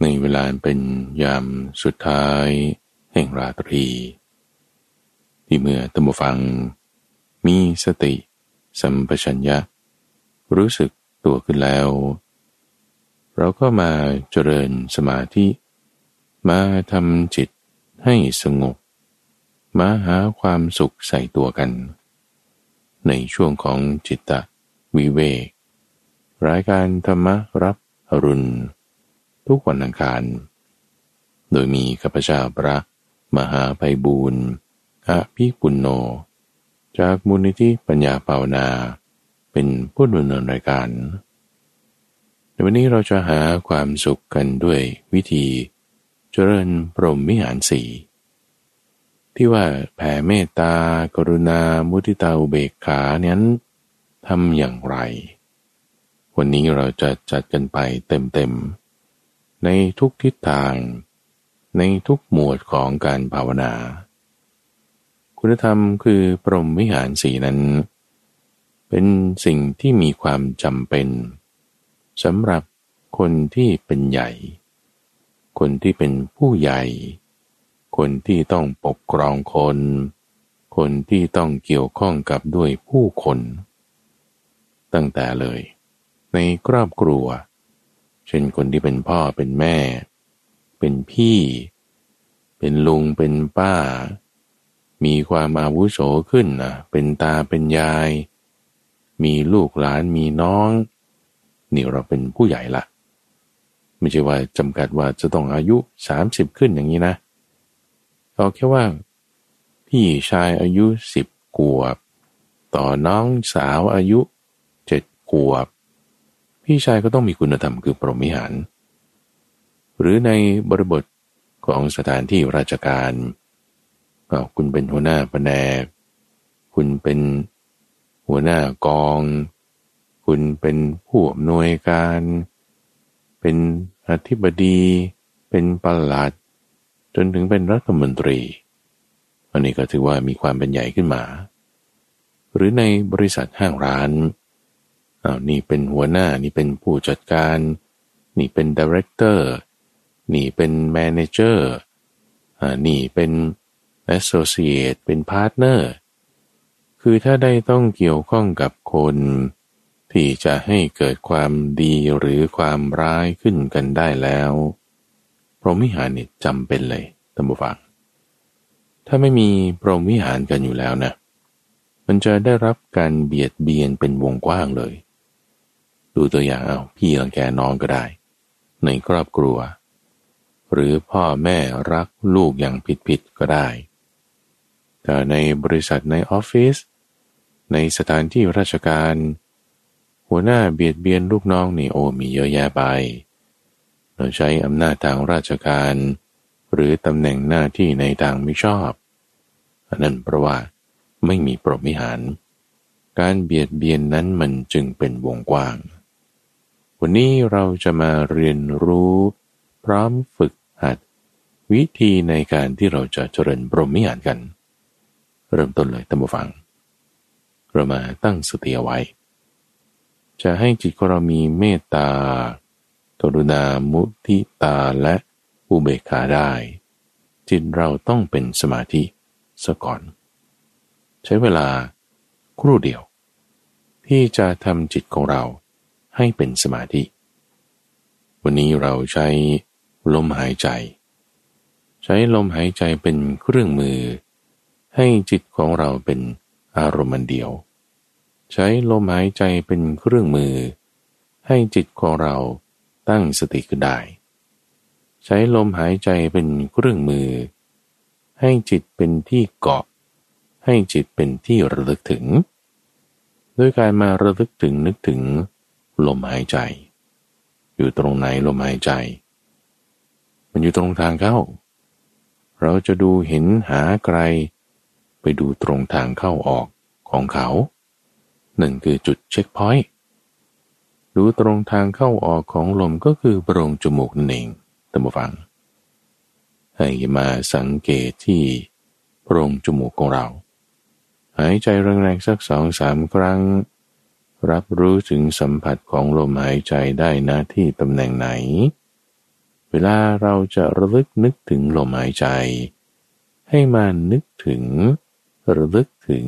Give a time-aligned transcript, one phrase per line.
[0.00, 0.80] ในเวลาเป็น
[1.22, 1.46] ยาม
[1.82, 2.48] สุดท้าย
[3.12, 3.86] แห่งราตรี
[5.46, 6.38] ที่เมื่อตัมฟัง
[7.46, 8.14] มีสติ
[8.80, 9.58] สัมปชัญญะ
[10.56, 10.90] รู้สึก
[11.24, 11.88] ตัวขึ้นแล้ว
[13.36, 13.92] เราก็มา
[14.30, 15.46] เจริญสมาธิ
[16.48, 16.60] มา
[16.92, 17.48] ทำจิต
[18.04, 18.76] ให้สงบ
[19.78, 21.70] มาหาความสุขใส่ตัวกัน
[23.06, 24.32] ในช่วงของจิตต
[24.96, 25.46] วิเวก
[26.48, 27.28] รายการธรรม
[27.62, 27.76] รับ
[28.10, 28.46] อรุณ
[29.46, 30.22] ทุกวันอังคาร
[31.52, 32.76] โดยมีข้าพเจ้าพระ
[33.36, 34.44] มหาไพบูรณ์
[35.08, 35.86] อภิปุณโญ
[36.98, 38.66] จากมูลนิธิปัญญาภาวนา
[39.52, 40.88] เป็นผู้ดำเนินรายการ
[42.52, 44.80] ในวันนี้เราจะหาความสุขกันด้วย
[45.14, 45.46] วิธี
[46.32, 47.82] เจริญปรมมิหารสี
[49.34, 49.64] ที่ว่า
[49.96, 50.74] แผ่เมตตา
[51.16, 53.42] กรุณา มุทิตาอุเบกขานั้น
[54.26, 54.96] ทำอย่างไร
[56.36, 58.83] วันนี้เราจะจัดกันไปเต็มๆ
[59.64, 59.68] ใน
[59.98, 60.74] ทุกทิศทาง
[61.78, 63.72] ในทุกหมวดของการภาวนา
[65.38, 67.58] คุณธรรมคือปรมวิหารสีนั้น
[68.88, 69.06] เป็น
[69.44, 71.08] สิ่งที่มีความจำเป็น
[72.22, 72.62] สำหรับ
[73.18, 74.30] คนที่เป็นใหญ่
[75.58, 76.82] คนที่เป็นผู้ใหญ่
[77.96, 79.78] คนที่ต้องปกครองคน
[80.76, 83.38] คนที่ต้องเกี่ยวข้องกับด้วยผู้คน
[84.94, 85.60] ตั้งแต่เลย
[86.34, 87.24] ในครอบครัว
[88.26, 89.76] เช่นคนที่เป็นพ่อเป็นแม่
[90.78, 91.38] เป็นพี่
[92.58, 93.74] เป็นลุงเป็นป้า
[95.04, 95.98] มีความอาวุโส
[96.30, 98.10] ขึ้นนะเป็นตาเป็นยาย
[99.22, 100.70] มีลูกหลานมีน้อง
[101.74, 102.82] นี่เราเป็นผู้ใหญ่ละ
[103.98, 107.14] ไม่ใช่ว่าจำกัดว่าจะต้องอายุสามสิบขึ้นอย่างนี้นะ
[108.34, 108.84] เอาแค่ว่า
[109.88, 111.96] พี่ชายอายุสิบขวบ
[112.76, 114.20] ต่อน้องสาวอายุ
[115.30, 115.66] ขวบ
[116.64, 118.52] พี่ชายก็ต้องมีคุณธรรมคือปรมิหาร
[120.00, 120.30] หรือใน
[120.70, 121.02] บริบท
[121.66, 123.12] ของสถานที่ราชการ
[124.56, 125.82] คุณเป็นหัวหน้าแผนก
[126.74, 127.20] คุณเป็น
[128.28, 129.20] หัวหน้ากอง
[130.26, 130.76] คุณเป็น
[131.08, 132.20] ผู้อำนวยการ
[133.40, 133.56] เป็น
[134.08, 134.80] อธิบดี
[135.50, 136.32] เป็นปลัด
[137.14, 138.38] จนถึงเป็นรัฐมนตรี
[139.50, 141.22] อันนี้ก็ถือว่ามีความเป็นใหญ่ขึ้นมา
[142.54, 142.82] หรือใน
[143.12, 144.10] บริษัทห้างร้าน
[145.24, 147.58] อ้าวนี่เป็นหัวหน้านี่เป็นผู้จัดการ
[148.38, 149.50] นี่เป็น director
[150.34, 151.72] นี่เป็น manager
[152.60, 153.30] อ่านี่เป็น
[154.06, 155.90] associate เป็น partner
[157.00, 159.16] คือถ้าได้ต้องเกี่ยวข้องกับคน
[160.12, 161.52] ที่จะให้เกิดความ
[161.82, 164.52] ดีหรือความร้ายขึ้นกันได้แล้ว
[165.60, 167.04] พรหมวิหารนี่จำเป็นเลย
[167.34, 167.76] ท่านผู้ฟัง
[169.06, 169.48] ถ้าไม่มี
[169.80, 171.12] พรหมวิหารกันอยู่แล้วนะ
[172.06, 174.92] มันจะได้รับการเบียดเบียนเป็นวงกว้างเลย
[176.14, 178.04] ดูตัวอย่างเอาพี่รังแกน้องก็ได้
[178.84, 179.58] ในครอบครัว
[180.72, 181.58] หรือพ่อแม่
[181.92, 182.76] รักลูกอย่าง
[183.06, 183.68] ผิดๆก็ได้
[185.02, 186.76] แต่ในบริษัทในออฟฟิศ
[187.72, 189.14] ในสถานที่ราชการ
[190.28, 192.82] หัวหน้าเบียดเบียนลูกน้องนี่โอ้มีเยอะแยะไป
[194.14, 195.94] เราใช้อำนาจทางราชการ
[196.72, 198.90] หรือตำแหน่งหน้าที่ในทางไม่ชอบ
[199.88, 200.56] อันนั้นเพราะว่า
[201.26, 202.20] ไม่มีปรมิหาร
[203.20, 205.76] การเบียดเบียนนั้นมันจึงเป็นวงกว้าง
[207.00, 209.16] วันนี้เราจะมาเรียนรู้
[209.84, 210.98] พร้อมฝึกหัด
[211.72, 214.38] วิธีในการที่เราจะเจริญบรมิหารกัน
[215.52, 216.48] เริ่มต้นเลยตั้งฟัง
[217.72, 218.98] เรามาตั้งสติเอาไว้
[220.42, 222.08] จะให้จิตของเรามีเมตตา
[223.20, 223.62] กรุณา
[223.92, 225.14] มุทิตาและ
[225.68, 226.50] อุเบกขาได้
[227.48, 229.02] จิตเราต้องเป็นสมาธิ
[229.64, 230.00] ซะก่อน
[231.24, 231.68] ใช้เวลา
[232.60, 233.02] ครู่เดียว
[234.06, 235.42] ที่จะทำจิตของเรา
[236.16, 237.02] ให้เป็นสมาธิ
[238.42, 239.28] วันนี้เราใช้
[240.14, 240.68] ลมหายใจ
[242.04, 243.98] ใช้ลมหายใจเป็นเครื่องมือ
[244.96, 246.20] ให้จิตของเราเป็น
[246.78, 247.50] อารมณ์เดียว
[248.52, 250.54] ใช้ลมหายใจเป็นเครื่องมือ
[251.46, 252.36] ให้จิตของเรา
[253.08, 253.98] ตั้งสติขึ้นได้
[255.24, 257.28] ใช้ลมหายใจเป็นเครื่องมือ
[258.40, 259.84] ให้จิตเป็นที่เกาะ
[260.64, 262.24] ให้จิตเป็นที่ระลึกถึง
[263.58, 265.20] ด้วยการมาระลึกถึงนึกถึง
[266.06, 266.56] ลมหายใจ
[267.76, 268.90] อยู่ตรงไหนลมหายใจ
[270.50, 271.36] มันอยู่ตรงทางเข้า
[272.62, 274.18] เราจะดูเห็นหาไกล
[275.20, 276.66] ไปดูตรงทางเข้าออก
[277.10, 277.48] ของเขา
[278.58, 279.88] หนึ่งคือจุดเช็คพอยต์
[281.16, 284.48] ดูตรงทางเข้าออกของลมก็คือโปรงจมูกนั่นเอง
[284.92, 285.32] ตั้งฟัง
[286.76, 288.42] ให้มาสังเกตที่
[289.22, 290.26] โปรงจมูกของเรา
[291.38, 293.40] หายใจแรงๆสักสองสามครั้ง
[294.50, 298.28] รับรู้ถึงสัมผัสของลมหายใจได้นะที่ตำแหน่งไหน
[299.70, 302.26] เวลาเราจะระลึกนึกถึงลมหายใจ
[303.50, 304.62] ให้มานึกถึง
[305.56, 306.26] ระลึกถึง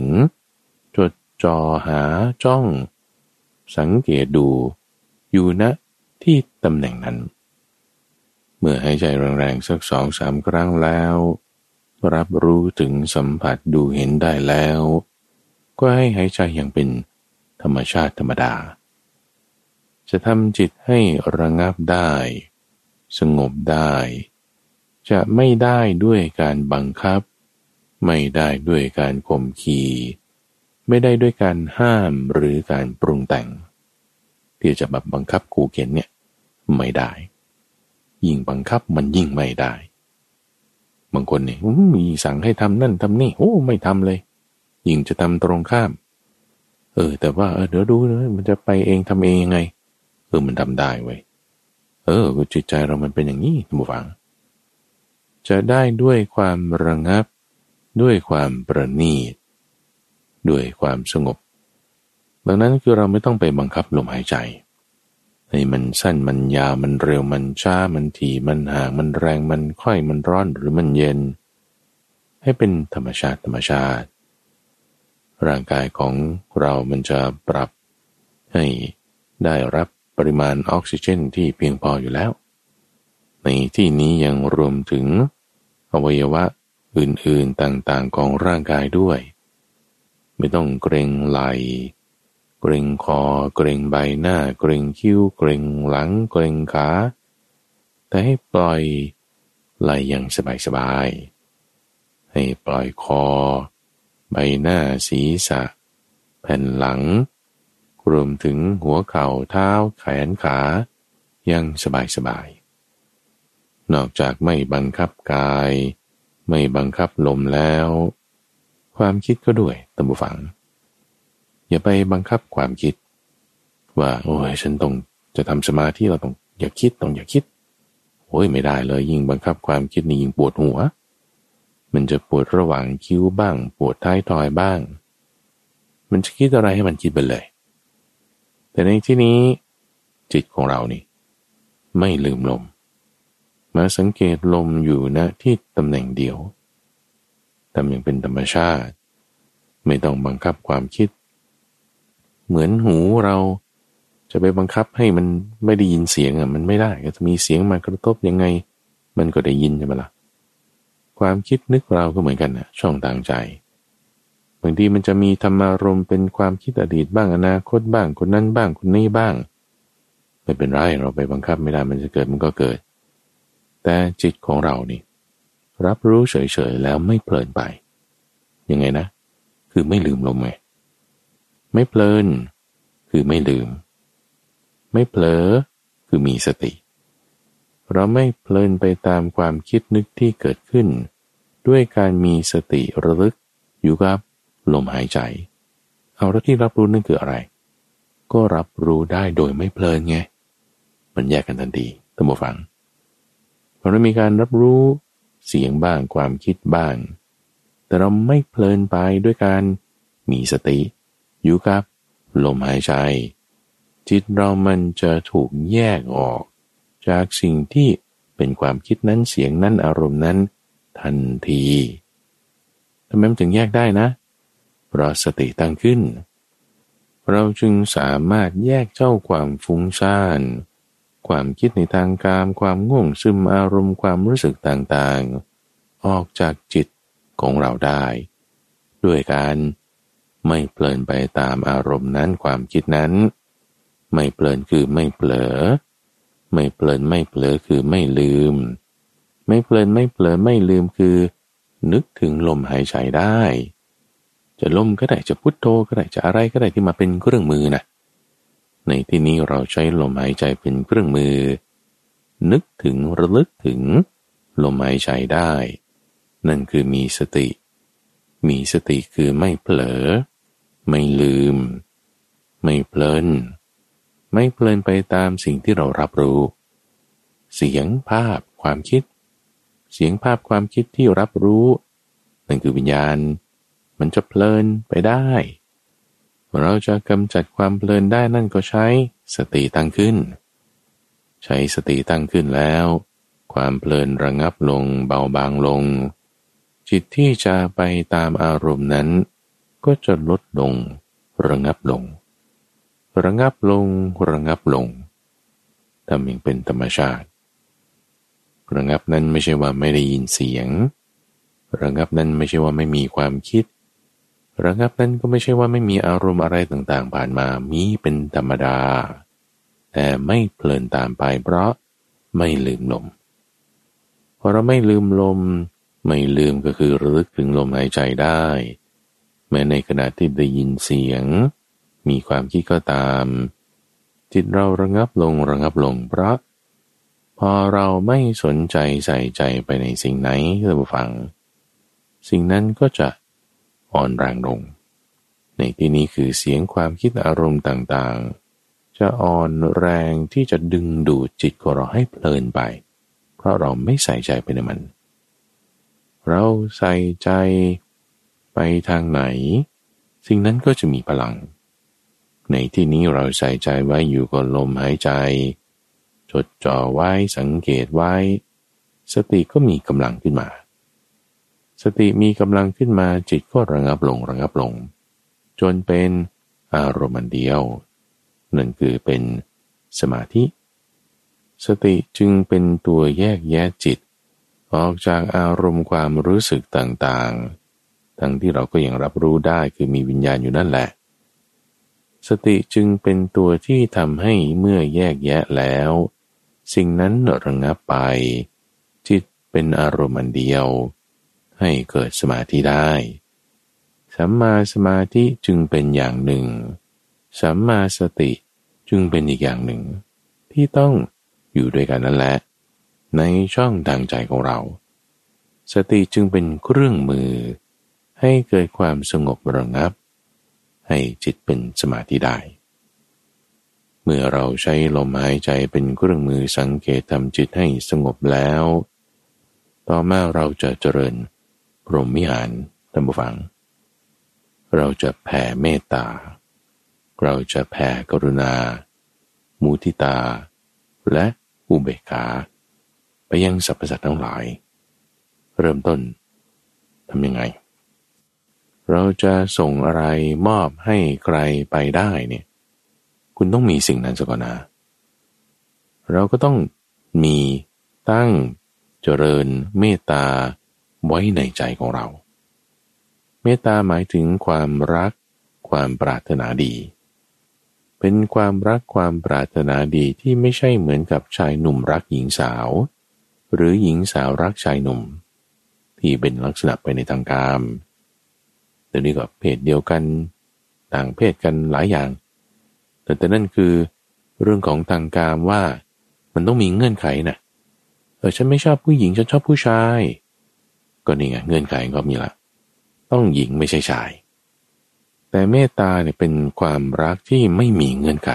[0.96, 2.02] จดจ่อหา
[2.44, 2.64] จ้อง
[3.76, 4.48] สังเกตดู
[5.32, 5.62] อยู่ณ
[6.22, 7.18] ที่ตำแหน่งนั้น
[8.58, 9.04] เมื่อหายใจ
[9.38, 11.16] แรงๆสักสองสามครั้งแล้ว
[12.14, 14.80] รับรู้ถึงสัมผัสดูเห็นได้แล้ว
[15.78, 16.88] ก็ให้หายใจอย่างเป็น
[17.62, 18.54] ธรรมชาติธรรมดา
[20.10, 20.98] จะทำจิตให้
[21.38, 22.12] ระงับได้
[23.18, 23.94] สงบได้
[25.10, 27.20] จะไม่ได้ด้วยการบังคับ
[28.06, 29.82] ไม่ได้ด้วยการข่มขี
[30.88, 33.48] ไม่ได้ด้วยการห้ามหรือการปรุงแต่ง
[34.60, 36.08] ที่จะแบบบังคับขู่เข็นเนี่ย
[36.76, 37.10] ไม่ได้
[38.26, 39.72] ยิ่งบังคับมันยิ่งไม่ได้
[41.14, 41.58] บางคนเนี่ย
[41.94, 44.18] มีสั่งให้ทำนั่นทำนี่โอ้ไม่ทำเลย
[44.88, 45.90] ยิ่งจะทำตรงข้าม
[46.96, 49.58] เออ แต่ว่าเออเดี๋ยวดูนะมันจะไปเองทำเองยังไง
[50.28, 51.20] เออมันทำได้เว้ย
[52.06, 54.04] เออจิตใจเรามันเป็นอย่างนี้ท่านผู้ฟัง
[55.48, 57.24] จะได้ด้วยความระงับ
[58.02, 59.34] ด้วยความประณีต
[60.50, 61.36] ด้วยความสงบ
[62.46, 64.36] ดังนั้นคือเราไม่ต้องไปบังคับลมหายใจ
[65.50, 71.18] ให้มันสั้นมันยาวมันเร็วมันช้ามันถี่มันห่างมันแรงมันค่อยมันร้อนหรือมันเย็น
[72.42, 74.08] ให้เป็นธรรมชาติธรรมชาติ
[75.46, 76.14] ร่างกายของ
[76.60, 77.70] เรามันจะปรับ
[78.54, 78.66] ให้
[79.44, 82.30] ได้รับปริมาณออกซิเจนที่เพียงพออยู่แล้ว
[83.42, 85.06] ในที่นี้ยังรวมถึง
[85.92, 86.44] อวัยวะ
[86.98, 89.18] อื่นๆต่างๆของร่างกายด้วย
[90.36, 91.40] ไม่ต้องเกรงไหล
[92.60, 93.22] เกรงคอ
[93.56, 96.88] เกรงใบหน้า เกรงคิ้ว เกรงหลัง เกรงขา
[98.08, 98.82] แต่ให้ปล่อย
[99.80, 100.24] ไหลอย่าง
[100.66, 103.24] สบายๆ ให้ปล่อยคอ
[104.32, 105.62] ใบหน้าศีรษะ
[106.40, 107.00] แผ่นหลัง
[108.10, 110.58] รวมถึงหัวเข่าเท้าแขนขา
[111.50, 111.64] ยัง
[112.16, 115.72] สบายๆนอกจากไม่บังคับกาย
[116.48, 117.88] ไม่บังคับลมแล้ว
[118.96, 120.36] ความคิดก็ด้วยตัมบูฟัง
[121.68, 122.94] อย่าไปบังคับความคิด
[123.98, 124.94] ว่า โอ้ยฉันต้อง
[125.36, 127.42] จะทำสมาธิเราต้องอย่าคิดต้องอย่าคิด
[128.28, 130.78] โอ้ยไม่ได้เลยยิ่งบังคับความคิดนี่ยิ่งปวดหัว
[131.94, 134.78] มันจะปวดระหว่างคิ้วบ้าง ปวดท้ายทอยบ้าง
[136.10, 137.44] มันจะคิดอะไรให้มันคิดไปเลย
[138.72, 139.38] แต่ในที่นี้
[140.32, 141.02] จิตของเรานี่
[141.98, 142.62] ไม่ลืมลม
[143.76, 146.36] มาสังเกตลมอยู่ณนะที่ตำแหน่งเดียว
[147.74, 148.92] ทำอย่างเป็นธรรมชาติ
[149.86, 151.08] ไม่ต้องบังคับความคิด
[152.48, 153.36] เหมือนหูเรา
[154.30, 155.26] จะไปบังคับให้มัน
[155.64, 158.44] ไม่ได้ยินเสียงอะมันไม่ได้ ก็จะมีเสียงมากระทบยังไง
[159.18, 160.08] มันก็ได้ยินใช่ไหมละ่ะ
[161.20, 163.32] ความคิดนึกเราก็เหมือนกันนะช่องทางใจ
[164.62, 169.34] บางทีมันจะมีธรรมารมเป็นความคิดอดีตบ้างอนาคตบ้างคนนั้นบ้างคนนี้บ้าง
[170.42, 172.78] ไม่เป็นไรเราไปบังคับไม่ได้มันจะเกิดมันก็เกิด
[173.84, 175.00] แต่จิตของเรานี่
[175.86, 176.36] รับรู้เฉ
[176.70, 177.60] ยๆแล้วไม่เพลินไป
[178.70, 179.06] ยังไงนะ
[179.72, 180.50] คือไม่ลืมลมไง
[181.74, 182.26] ไม่เพลิน
[183.10, 183.68] คือไม่ลืม
[184.92, 185.44] ไม่เผลอ
[186.08, 186.72] คือมีสติ
[187.92, 190.86] เราไม่เพลินไปตามความคิดนึกที่เกิดขึ้น
[191.68, 193.34] ด้วยการมีสติระลึก
[193.82, 194.18] อยู่กับ
[194.72, 195.18] ลมหายใจ
[196.16, 197.34] เอาแล้วที่รับรู้นั่นคืออะไร
[198.32, 200.16] ก็รับรู้ได้โดยไม่เพลินไง
[201.14, 201.86] มันแยกกันทันที
[202.16, 202.56] ตั้งฟัง
[203.80, 204.82] พอเรามีการรับรู้
[205.46, 206.96] เสียงบ้างความคิดบ้าง
[207.86, 209.62] แต่เราไม่เพลินไปด้วยการ
[210.30, 210.78] มีสติ
[211.44, 211.82] อยู่กับ
[212.44, 212.92] ลมหายใจ
[214.08, 216.42] จิตเรามันจะถูกแยกออก
[217.08, 217.88] จากสิ่งที่
[218.36, 220.38] เป็นความคิดนั้นเสียงนั้นอารมณ์นั้น
[221.00, 221.16] ทัน
[221.48, 221.64] ที
[223.08, 224.08] ทำไมมันถึงแยกได้นะ
[224.88, 226.00] เพราะสติตั้งขึ้น
[227.30, 230.40] เราจึงสามารถแยกเจ้าความฟุ้งซ่าน
[231.28, 236.86] ความคิดในทางการ ความง่วงซึมอารมณ์ความรู้สึกต่างๆ ออกจากจิต
[237.40, 238.04] ของเราได้
[239.04, 239.56] ด้วยการ
[240.46, 243.12] ไม่เพลินไปตามอารมณ์นั้นความคิดนั้น
[244.14, 245.56] ไม่เพลินคือไม่เผลอ
[246.52, 248.54] ไม่เพลินไม่เผลอคือไม่ลืม
[249.46, 251.16] ไม่เพลินไม่เผลอไม่ลืมคือ
[251.92, 253.40] นึกถึงลมหายใจได้
[254.60, 257.82] จะลมก็ได้จะพุทโธก็ได้จะอะไรก็ได้ที่มาเป็นเครื่องมือนะ
[258.88, 261.36] ในที่นี้เราใช้ลมหายใจเป็นเครื่องมือ
[262.50, 263.80] นึกถึงระลึกถึง
[264.62, 265.52] ลมหายใจได้
[266.48, 267.48] นั่นคือมีสติ
[268.48, 270.02] มีสติคือไม่เผลอ
[270.88, 271.56] ไม่ลืม
[272.64, 273.26] ไม่เพลิน
[274.38, 276.40] ไม่เพลินไปตามสิ่งที่เรารับรู้
[277.56, 279.02] เสียงภาพความคิด
[279.94, 281.66] เสียงภาพความคิดที่รับรู้
[282.46, 283.18] นั่นคือวิญญาณ
[283.98, 285.26] มันจะเพลินไปได้
[286.60, 288.86] เราจะกำจัดความเพลินได้นั่นก็ใช้
[289.36, 290.16] สติตั้งขึ้น
[291.44, 292.86] ใช้สติตั้งขึ้นแล้ว
[293.54, 295.82] ความเพลินระงับลงเบาบางลง
[296.88, 297.80] จิตที่จะไป
[298.14, 299.08] ตามอารมณ์นั้น
[299.84, 300.72] ก็จะลดลง
[301.46, 302.02] ระงับลง
[303.24, 303.86] ระงับลง
[304.30, 304.86] ระงับลง
[306.08, 307.26] ทำอย่างเป็นธรรมชาติ
[308.74, 310.68] ระงับนั้นไม่ใช่ว่าไม่ได้ยินเสียง
[311.82, 313.64] ระงับนั้นไม่ใช่ว่าไม่มีความคิด
[314.64, 318.78] ระงับนั้นก็ไม่ใช่ว่าไม่มีอารมณ์อะไรต่างๆ ผ่านมามีเป็นธรรมดา
[319.92, 321.70] แต่ไม่เพลินตามไปเพราะ
[322.36, 323.04] ไม่ลืมลม
[324.38, 325.40] พอเราไม่ลืมลม
[326.06, 328.44] ไม่ลืมก็คือระลึกถึงลมหายใจได้
[329.50, 331.24] แม้ในขณะที่ได้ยินเสียง
[332.08, 333.26] มีความคิดก็ตาม
[334.32, 336.36] จิตเราระงับลงระงับลงเพราะ
[337.38, 340.30] พอเราไม่สนใจใส่ใจไปในสิ่งไหน
[340.62, 341.08] เราฟัง
[342.28, 343.08] สิ่งนั้นก็จะ
[343.92, 344.60] อ่อนแรงลง
[345.58, 352.60] ในที่นี้คือเสียงความคิดอารมณ์ต่างๆ จะอ่อนแรงที่จะดึงดูดจิตของเราให้เพลินไป
[353.36, 354.80] เพราะเราไม่ใส่ใจไปในมัน
[356.28, 356.42] เรา
[356.76, 357.30] ใส่ใจ
[358.54, 358.58] ไป
[358.88, 359.22] ทางไหน
[360.26, 361.34] สิ่งนั้นก็จะมีพลัง
[362.52, 365.10] ในที่นี้เราใส่ใจไว้อยู่กับลมหายใจ
[366.30, 368.14] จดจ่อไว้สังเกตไว้
[369.14, 370.48] สติก็มีกำลังขึ้นมา
[371.82, 374.72] สติมีกำลังขึ้นมาจิตก็ระงับลงระงับลง
[375.60, 376.10] จนเป็น
[376.74, 377.60] อารมณ์เดียว
[378.56, 379.22] นั่นคือเป็น
[380.00, 380.44] สมาธิ
[381.64, 383.98] สติจึงเป็นตัวแยกแยะจิต
[384.74, 390.88] ออกจากอารมณ์ความรู้สึกต่างๆ ทั้งที่เราก็ยังรับรู้ได้คือมีวิญญาณอยู่นั่นแหละ
[392.26, 395.90] สติจึงเป็นตัวที่ทำให้เมื่อแยกแยะแล้ว
[396.74, 397.14] สิ่งนั้น
[397.44, 397.94] ระงับไป
[399.08, 400.66] จิตเป็นอารมณ์เดียว
[401.60, 402.90] ให้เกิดสมาธิได้
[404.16, 406.46] สัมมาสมาธิจึงเป็นอย่างหนึ่ง
[407.40, 408.32] สัมมาสติ
[408.88, 409.82] จึงเป็นอีกอย่างหนึ่ง
[410.52, 410.92] ที่ต้อง
[411.54, 412.36] อยู่ด้วยกันนั่นแหละ
[413.16, 413.22] ใน
[413.54, 414.58] ช่องทางใจของเรา
[415.72, 417.30] สติจึงเป็นเครื่องมือ
[418.20, 419.92] ให้เกิดความสงบระงับ
[420.88, 422.36] ให้จิตเป็นสมาธิได้
[424.04, 428.64] เมื่อเราใช้ลมหายใจเป็นเครื่องมือสังเกตทำจิตให้สงบแล้ว
[429.88, 431.14] ต่อมาเราจะเจริญ
[431.86, 432.50] พรหมิหาร
[432.92, 433.34] ท่านผู้ฟัง
[434.76, 436.06] เราจะแผ่เมตตา
[437.22, 438.52] เราจะแผ่กรุณา
[439.62, 440.16] มุทิตา
[441.12, 441.26] และ
[441.68, 442.24] อุเบกขา
[443.26, 444.44] ไปยังสรรพสัตว์ทั้งหลาย
[445.60, 446.00] เริ่มต้น
[447.10, 447.42] ทำยังไง
[448.90, 450.02] เราจะส่งอะไร
[450.46, 451.36] มอบให้ใคร
[451.70, 452.44] ไปได้เนี่ย
[453.36, 454.54] คุณต้องมีสิ่งนั้นสักก่อนนะ
[456.12, 456.56] เราก็ต้อง
[457.24, 457.38] มี
[458.10, 458.30] ตั้ง
[459.02, 459.46] เจริญ
[459.78, 460.24] เมตตา
[461.06, 462.06] ไว้ในใจของเรา
[463.42, 465.12] เมตตาหมายถึงความรัก
[465.68, 466.74] ความปรารถนาดี
[468.00, 472.68] เป็นความรักความปรารถนาดีที่ไม่ใช่เหมือนกับชายหนุ่มรักหญิงสาว
[473.54, 475.00] หรือหญิงสาวรักชายหนุ่ม
[476.00, 480.02] ที่เป็นลักษณะไปในทางการเดี๋ยวนี้ก็เพศเดียวกัน
[480.94, 482.08] ต่างเพศกันหลายอย่าง
[483.04, 483.72] แต่แต่นั่นคือ
[484.42, 485.62] เรื่องของทางการว่า
[486.34, 487.38] มันต้องมีเงื่อนไขนะ่ะ
[488.18, 490.00] เออฉันไม่ชอบผู้หญิงฉันชอบผู้ชาย
[491.06, 492.30] ก็นี่ไงเงื่อนไขก็มีละ
[493.12, 494.10] ต้องหญิงไม่ใช่ชาย
[495.30, 498.32] แต่เมตตาเนี่ยเป็นความรักที่ไม่มีเงื่อนไข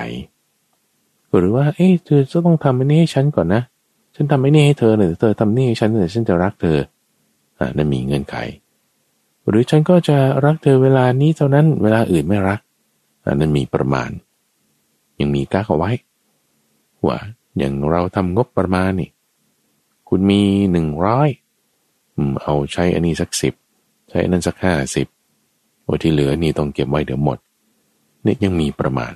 [1.40, 3.62] หรือว่า เอ๊ะเธอจะต้องทำอันนี้ให้ฉันก่อนนะ
[4.16, 6.78] ฉันทำอันนี้ให้เธอเลยเธอทำนี่ให้ฉันเลยฉันจะรักเธอ
[7.60, 8.36] อ่านั่นมีเงื่อนไข
[9.52, 12.60] หรือฉันก็จะรักเธอเวลานี้เท่านั้นเวลาอื่นไม่รัก
[13.24, 14.10] อ่านั่นมีประมาณ
[15.20, 15.92] ยังมีก้าเอาไว้
[17.08, 17.18] ว่า
[17.58, 19.10] อย่างเราทำงบประมาณนี่
[20.10, 20.42] คุณมี
[20.72, 21.30] หนึ่งร้อย
[22.44, 23.54] เอาใช้อันนี้สักสิบ
[24.10, 25.08] ใช้อันนั้นสักห้าสิบ
[25.86, 27.40] ว่าที่เหลือนี่ต้องเก็บไว้เดี๋ยวหมด
[28.26, 29.16] นี่ยยังมีประมาณ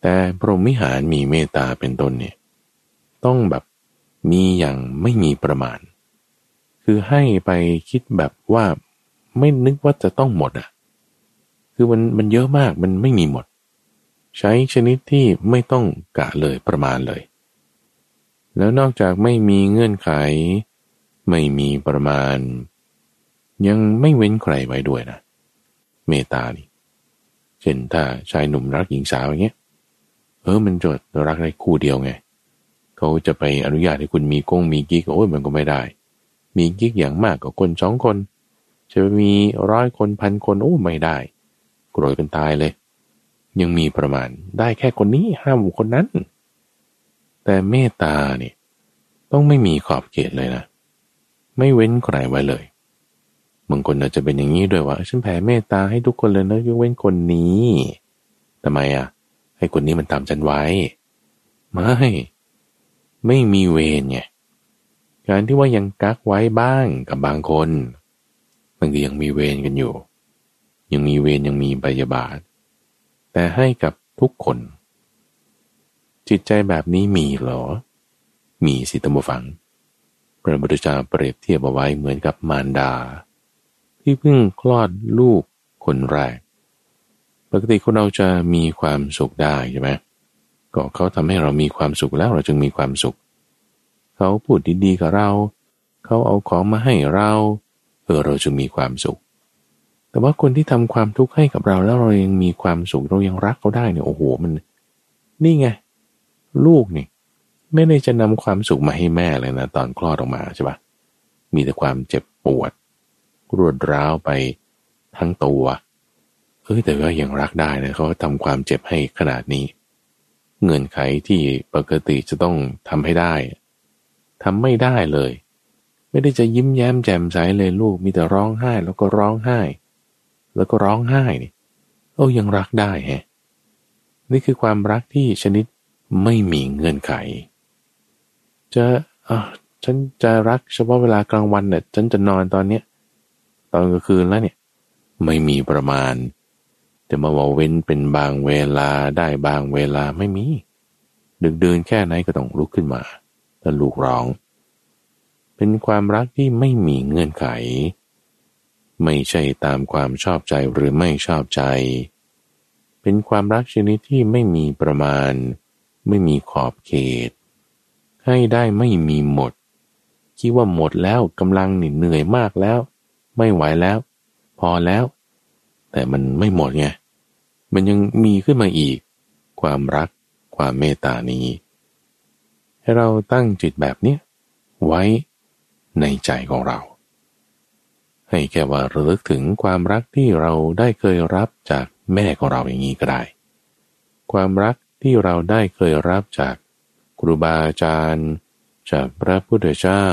[0.00, 2.34] แต่พรหมิหารมีเมตตาเป็นต้นเนี่ย
[3.24, 3.64] ต้องแบบ
[4.30, 5.78] มีอย่างไม่มีประมาณ
[6.84, 7.50] คือให้ไป
[7.90, 8.64] คิดแบบว่า
[9.38, 10.68] ไม่นึกว่าจะต้องหมดอะ
[11.74, 13.44] คือมันมันเยอะมากมันไม่มีหมด
[14.38, 15.84] ใช้ชนิดที่ไม่ต้อง
[16.18, 17.20] กะเลยประมาณเลย
[18.56, 20.10] แล้วนอกจากไม่มีเงื่อนไข
[21.30, 22.36] ไม่มีประมาณ
[23.66, 25.18] ยังไม่เว้นใครไว้ด้วยนะ
[26.08, 26.66] เมตานี่
[27.60, 29.56] เช่นถ้าชายหนุ่มรักหญิงสาวอย่างเงี้ย
[30.42, 32.10] เออมันจดรักในคู่เดียวไง
[32.98, 35.80] เขาจะไปอนุญาตให้คุณมีกงมีกิ๊กโอ้ยมันก็ไม่ได้
[36.56, 38.16] มีกิ๊กอย่างมากกว่าคนสองคน
[38.92, 39.32] จะมี
[39.70, 41.16] ร้อยคนพันคนโอ้ไม่ได้
[41.92, 42.72] โกรธกันตายเลย
[43.60, 44.28] ยังมีประมาณ
[44.58, 46.06] ได้แค่คนนี้ห้ามคนนั้น
[47.44, 48.54] แต่เมตตาเนี่ย
[49.32, 50.64] ต้องไม่มีขอบเขตเลยนะ
[51.58, 52.64] ไม่เว้นใครไว้เลย
[53.70, 57.64] บางคนอาจจะเป็นอย่างนี้ด้วยว่าฉันแผ่เมตตาให้ทุกคนเลยนะยกเว้นคนนี้
[58.64, 59.06] ทำไมอะ
[59.58, 60.62] ให้คนนี้มันตามฉันไว้
[61.72, 61.94] ไม่
[63.26, 64.20] ไม่มีเวรไง
[65.28, 67.68] การที่ว่ายังกักไว้บ้างกับบางคน
[68.80, 69.94] มันก็ยังมีเวรกันอยู่
[70.92, 72.38] ยังมีเวรยังมีบายบาท
[73.32, 74.58] แต่ให้กับทุกคน
[76.28, 77.62] จิตใจแบบนี้มีหรอ
[78.66, 79.42] มีสิตมบฟัง
[80.42, 82.92] พระบุตรเจ้าเปรียบเทียบเอาไว้เหมือนกับมารดา
[84.00, 85.42] ที่เพิ่งคลอดลูก
[85.84, 86.38] คนแรก
[87.50, 89.90] ปกติคนเราจะมีความสุขได้ใช่ไหม
[90.74, 93.16] ก็เขาทำให้เรามีความสุขแล้วเราจึงมีความสุข
[94.16, 95.30] เขาพูดดีๆกับเรา
[96.04, 97.32] เขาเอาของมาให้เรา
[97.69, 99.18] เออเราจึงมีความสุข
[100.10, 104.52] แต่ว่าคนที่ทำความทุกข์ให้กับเราแล้วเรายังมีความสุขเรายังรักเขาได้เนี่ยโอ้โหมัน
[105.44, 105.68] นี่ไง
[106.66, 107.06] ลูกนี่
[107.74, 110.76] ไม่ได้จะนำความสุขมาให้แม่เลยนะตอนคลอดออกมาใช่ปะ
[111.54, 112.70] มีแต่ความเจ็บปวด
[113.56, 114.30] รวดร้าวไป
[115.18, 115.64] ทั้งตัว
[116.64, 119.64] เอ้ยแต่ว่ายังรักได้นะเขาทำความเจ็บให้ขนาดนี้
[120.62, 120.98] เงื่อนไข
[121.28, 121.42] ที่
[121.74, 122.56] ปกติจะต้อง
[122.88, 123.34] ทำให้ได้
[124.42, 125.30] ทำไม่ได้เลย
[126.10, 129.60] ไม่ได้จะยิ้มแย้มแจ่มใสเลยลูกมีแต่ร้องไห้แล้วก็ร้องไห้
[130.56, 131.52] แล้วก็ร้องไห้นี่
[132.14, 133.22] โอ้ยังรักได้แฮะ
[134.32, 135.64] นี่คือความรักที่ชนิด
[136.24, 137.12] ไม่มีเงื่อนไข
[138.74, 138.84] จะ
[139.28, 139.38] อ่า
[139.84, 142.82] ฉันจะรักเฉพาะเวลากลางวันเนี่ยฉันจะนอนตอนเนี้ย
[143.72, 144.56] ตอนกลางคืนแล้วเนี่ย
[145.24, 146.14] ไม่มีประมาณ
[147.06, 150.46] แต่มาว่าเว้นเป็นบางเวลาได้บางเวลาไม่มี
[151.42, 153.02] ดึกเดินแค่ไหนก็ต้องลุกขึ้นมา
[153.60, 154.24] แล้วลูกร้อง
[155.62, 157.46] เป็นความรักที่ไม่มีเงื่อนไข
[159.04, 161.62] ไม่ใช่ตามความชอบใจหรือไม่ชอบใจ
[163.02, 165.32] เป็นความรักชนิดที่ไม่มีประมาณ
[166.08, 166.92] ไม่มีขอบเข
[167.28, 167.30] ต
[168.26, 169.52] ให้ได้ไม่มีหมด
[170.38, 172.78] คิดว่าหมดแล้วกำลังเหนื่อยมากแล้ว
[173.36, 173.98] ไม่ไหวแล้ว
[174.58, 175.04] พอแล้ว
[175.92, 176.86] แต่มันไม่หมดไง
[177.72, 178.98] มันยังมีขึ้นมาอีก
[179.60, 180.08] ความรัก
[180.56, 181.46] ความเมตตานี้
[182.80, 184.16] ให้เราตั้งจิตแบบนี้
[184.86, 185.02] ไว้
[186.00, 186.78] ในใจของเรา
[188.30, 193.22] ให้แค่ว่าระลึกถึงความรักที่เราได้เคยรับจากแม่ของเราอย่างนี้ก็ได้
[194.32, 196.54] ความรักที่เราได้เคยรับจาก
[197.20, 198.28] ครูบาอาจารย์
[198.90, 200.06] จากพระพุทธเจ้า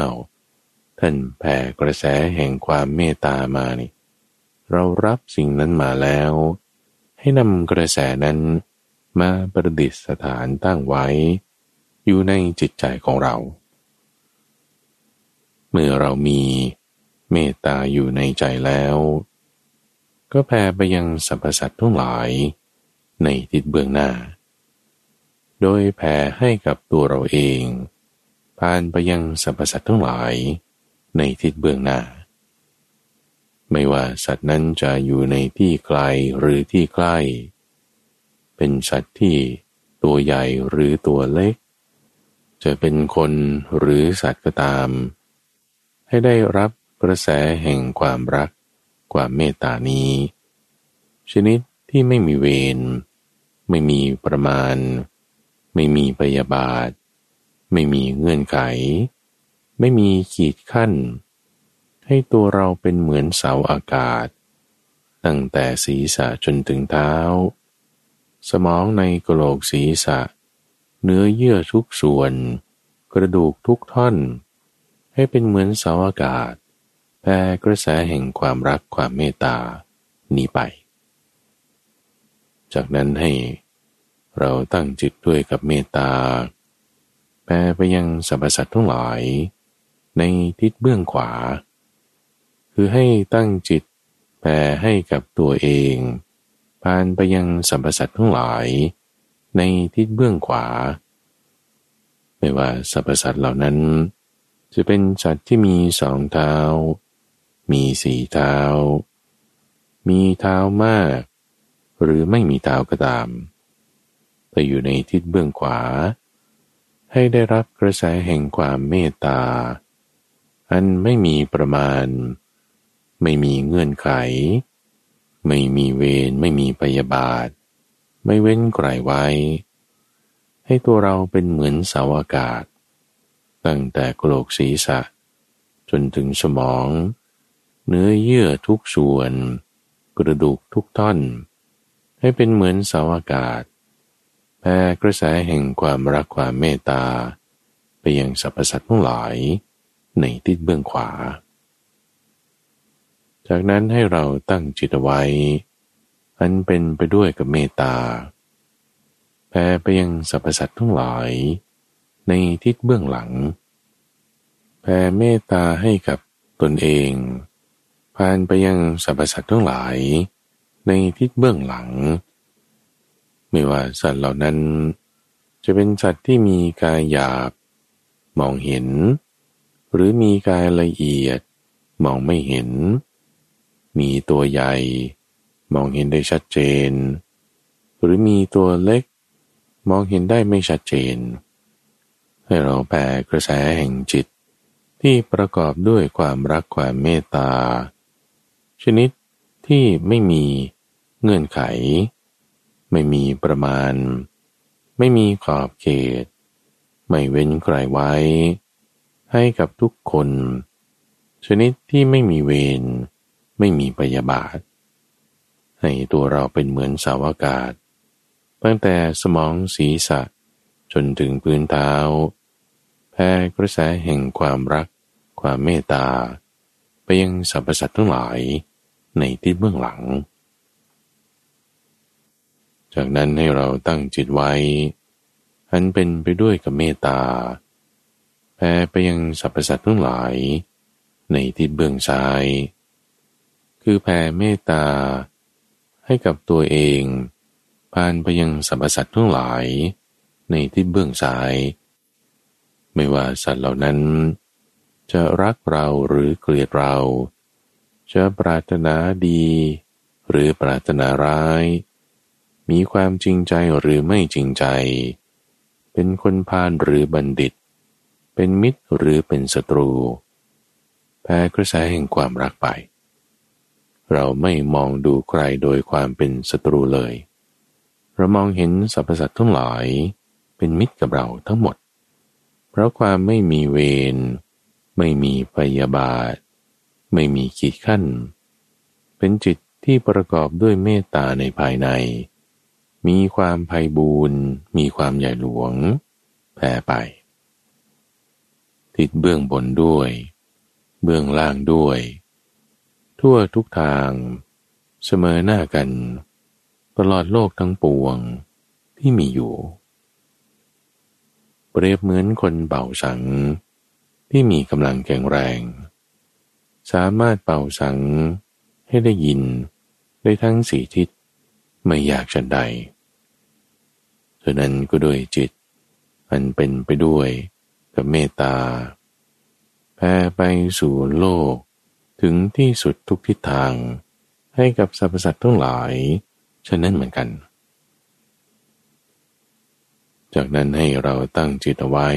[0.99, 2.03] ท่านแผ่กระแส
[2.35, 3.91] แห่งความเมตตามานี่
[4.71, 6.31] เรารับสิ่งนั้นมาแล้ว
[7.19, 8.37] ให้นำกระแสนั้น
[9.19, 11.05] มาประดิษฐานตั้งไว้
[12.05, 13.35] อยู่ในจิตใจของเรา
[15.77, 16.41] มื่อเรามี
[17.31, 18.95] เมตตาอยู่ในใจแล้ว
[20.31, 22.29] ก็แผ่ไปยังสรรพสัตว์ทั้งหลาย
[23.23, 24.09] ในทิศเบื้องหน้า
[25.61, 27.61] โดยแผ่ให้กับตัวเราเอง
[28.59, 30.33] ผ่านไปยังสรรพสัตว์ทั้งหลาย
[31.17, 31.99] ในทิศเบื้องหน้า
[33.71, 35.99] ไม่ว่าสัตว์นั้นจะอยู่ในที่ไกล
[36.39, 37.17] หรือที่ใกล้
[38.57, 39.37] เป็นสัตว์ที่
[40.03, 41.55] ตัวใหญ่หรือตัวเล็ก
[42.63, 43.31] จะเป็นคน
[43.77, 44.89] หรือสัตว์ก็ตาม
[46.07, 47.27] ให้ได้รับกระแส
[47.61, 48.49] แห่งความรัก
[49.13, 50.11] ความเมตตานี้
[51.31, 52.79] ชนิดที่ไม่มีเวร
[53.69, 54.75] ไม่มีประมาณ
[55.73, 56.89] ไม่มีปยาบาท
[57.73, 58.59] ไม่มีเงื่อนไข
[59.79, 60.91] ไม่มีขีดขั้น
[62.07, 64.27] ให้ตัวเราเป็นเหมือนเสาอากาศ
[65.25, 67.13] ตั้งแต่ศีรษะจนถึงเท้า
[68.49, 70.19] สมองในกระโหลกศีรษะ
[71.03, 72.33] เนื้อเยื่อทุกส่วน
[73.13, 74.15] กระดูกทุกท่อน
[75.19, 76.53] ให้เป็นเหมือนเสาอากาศ
[77.21, 79.57] แผ่กระแสแห่งความรักความเมตตา
[80.35, 80.59] นี้ไป
[82.73, 83.31] จากนั้นให้
[84.39, 86.11] เราตั้งจิตด้วยกับเมตตา
[87.45, 89.21] แผ่ไปยังสรรพสัตว์ทั้งหลาย
[90.17, 90.23] ใน
[90.59, 91.31] ทิศเบื้องขวา
[92.73, 93.83] คือให้ตั้งจิต
[94.39, 95.95] แผ่ให้กับตัวเอง
[96.83, 98.65] ผ่านไปยังสรรพสัตว์ทั้งหลาย
[99.57, 99.61] ใน
[99.95, 100.65] ทิศเบื้องขวา
[102.37, 103.77] ไม่ว่าสรรพสัตว์เหล่านั้น
[104.73, 106.53] จะเป็นสัตว์ที่มีสองเท้า
[107.71, 108.55] มีสี่เท้า
[110.07, 111.19] มีเท้ามาก
[112.01, 113.27] หรือไม่มีเท้าก็ตาม
[114.51, 115.79] แต่อยู่ในทิศเบื้องขวา
[117.11, 119.41] ให้ได้รับกระแสแห่งความเมตตา
[120.71, 122.05] อันไม่มีประมาณ
[123.23, 124.09] ไม่มีเงื่อนไข
[125.47, 127.47] ไม่มีเวร ไม่มีพยาบาท
[128.25, 129.25] ไม่เว้นไกลไว้
[130.65, 132.63] ให้ตัวเราเป็นเหมือนเสาอากาศ
[133.65, 134.99] ตั้งแต่กโลกศีรษะ
[135.89, 136.87] จนถึงสมอง
[137.87, 139.31] เนื้อเยื่อทุกส่วน
[140.17, 141.17] กระดูกทุกท่อน
[142.19, 143.61] ให้เป็นเหมือนเสาอากาศ
[144.59, 147.03] แผ่กระแสแห่งความรักความเมตตา
[147.99, 149.35] ไปยังสรรพสัตว์ทั้งหลาย
[150.19, 151.09] ในทิศเบื้องขวา
[153.47, 155.21] จากนั้นให้เราตั้งจิตไว้
[156.39, 157.95] อันเป็นไปด้วยกับเมตตา
[159.49, 161.31] แผ่ไปยังสรรพสัตว์ทั้งหลาย
[162.27, 163.31] ในทิศเบื้องหลัง
[164.81, 166.19] แผ่เมตตาให้กับ
[166.61, 167.11] ตนเอง
[168.15, 169.97] ผ่านไปยังสรรพสัตว์ทั้งหลาย
[170.87, 171.87] ในทิศเบื้องหลัง
[173.51, 174.57] ไม่ว่าสัตว์เหล่านั้น
[175.63, 177.51] จะเป็นสัตว์ที่มีกายหยาบ
[178.39, 178.87] มองเห็น
[179.93, 181.39] หรือมีกายละเอียด
[182.03, 182.69] มองไม่เห็น
[183.99, 184.73] มีตัวใหญ่
[185.73, 186.59] มองเห็นได้ชัดเจ
[186.89, 186.91] น
[188.01, 189.03] หรือมีตัวเล็ก
[189.89, 191.17] มองเห็นได้ไม่ชัดเจน
[192.47, 194.25] ให้เราแผ่กระแสแห่งจิต
[195.01, 197.51] ที่ประกอบด้วยความรักความเมตตา
[198.83, 199.09] ชนิด
[199.67, 200.45] ที่ไม่มี
[201.21, 201.59] เงื่อนไข
[202.91, 203.93] ไม่มีประมาณ
[204.97, 205.87] ไม่มีขอบเข
[206.23, 206.25] ต
[207.09, 208.13] ไม่เว้นใครไว้
[209.31, 210.29] ให้กับทุกคน
[211.45, 212.83] ชนิดที่ไม่มีเวร
[213.59, 214.57] ไม่มีปยาบาท
[215.81, 217.71] ให้ตัวเราเป็นเหมือนสาวอากาศ
[218.63, 220.21] ตั้งแต่สมองศีรษะ
[220.93, 221.91] จนถึงพื้นเท้า
[223.19, 224.87] แผ่กระแสแห่งความรัก
[225.41, 226.05] ความเมตตา
[227.03, 228.39] ไปยังสรรพสัตว์ทั้งหลาย
[229.17, 230.01] ในที่เบื้องหลัง
[232.93, 234.51] จากนั้นให้เราตั้งจิตไว้
[235.71, 237.19] อันเป็นไปด้วยกับเมตตา
[238.55, 240.35] แผ่ไปยังสรรพสัตว์ทั้งหลาย
[241.31, 242.45] ในทิศเบื้องซ้าย
[243.81, 244.85] คือแผ่เมตตา
[246.05, 247.01] ให้กับตัวเอง
[247.93, 249.65] ผ่านไปยังสรรพสัตว์ทั้งหลาย
[250.51, 251.55] ในทิศเบื้องซ้าย
[252.97, 253.99] ไม่ว่าสัตว์เหล่านั้น
[255.11, 256.95] จะรักเราหรือเกลียดเรา
[258.13, 258.95] จะปรารถนา
[259.27, 259.47] ดี
[260.29, 261.63] หรือปรารถนาร้าย
[262.69, 264.65] มีความจริงใจหรือไม่จริงใจ
[265.93, 267.53] เป็นคนพาลหรือบัณฑิต
[268.35, 269.89] เป็นมิตรหรือเป็นศัตรู
[271.23, 272.67] แพ้กระแสแห่งความรักไป
[274.13, 277.13] เราไม่มองดูใครโดยความเป็นศัตรูเลย
[278.15, 279.85] เรามองเห็นสรรพสัตว์ทั้งหลาย
[280.57, 281.75] เป็นมิตรกับเราทั้งหมด
[282.77, 283.77] ราะความไม่มีเว
[284.13, 284.15] ร
[284.97, 286.35] ไม่มีพยาบาท
[287.13, 288.03] ไม่มีขีดขั้น
[289.17, 291.87] เป็นจิตที่ประกอบด้วยเมตตาในภายใน
[293.07, 294.39] มีความไพ่บูรณ์
[294.77, 295.73] มีความใหญ่หลวง
[296.55, 296.93] แผ่ไป
[298.95, 300.09] ติดเบื้องบนด้วย
[301.03, 301.99] เบื้องล่างด้วย
[303.19, 304.11] ทั่วทุกทาง
[305.05, 305.89] เสมอหน้ากัน
[306.97, 308.17] ตลอดโลกทั้งปวง
[308.97, 309.53] ที่มีอยู่
[311.79, 313.21] เปรียบเหมือนคนเป่าสัง
[314.31, 315.59] ที่มีกำลังแข็งแรง
[316.91, 317.97] สามารถเป่าสัง
[318.87, 319.41] ให้ได้ยิน
[320.21, 321.07] ได้ทั้งสี่ทิศ
[321.85, 322.59] ไม่ยากฉันใด
[324.43, 325.51] ฉะนั้นก็ด้วยจิต
[326.29, 327.29] อันเป็นไปด้วย
[327.95, 328.55] กับเมตตา
[329.95, 330.41] แผ่ไป
[330.79, 331.53] สู่โลก
[332.21, 333.73] ถึงที่สุดทุกทิศทาง
[334.55, 335.93] ให้กับสรรพสัตว์ทั้งหลาย
[336.67, 337.29] ฉะนั้นเหมือนกัน
[340.37, 342.09] จากนั้นให้เราตั้งจิตเอาไว้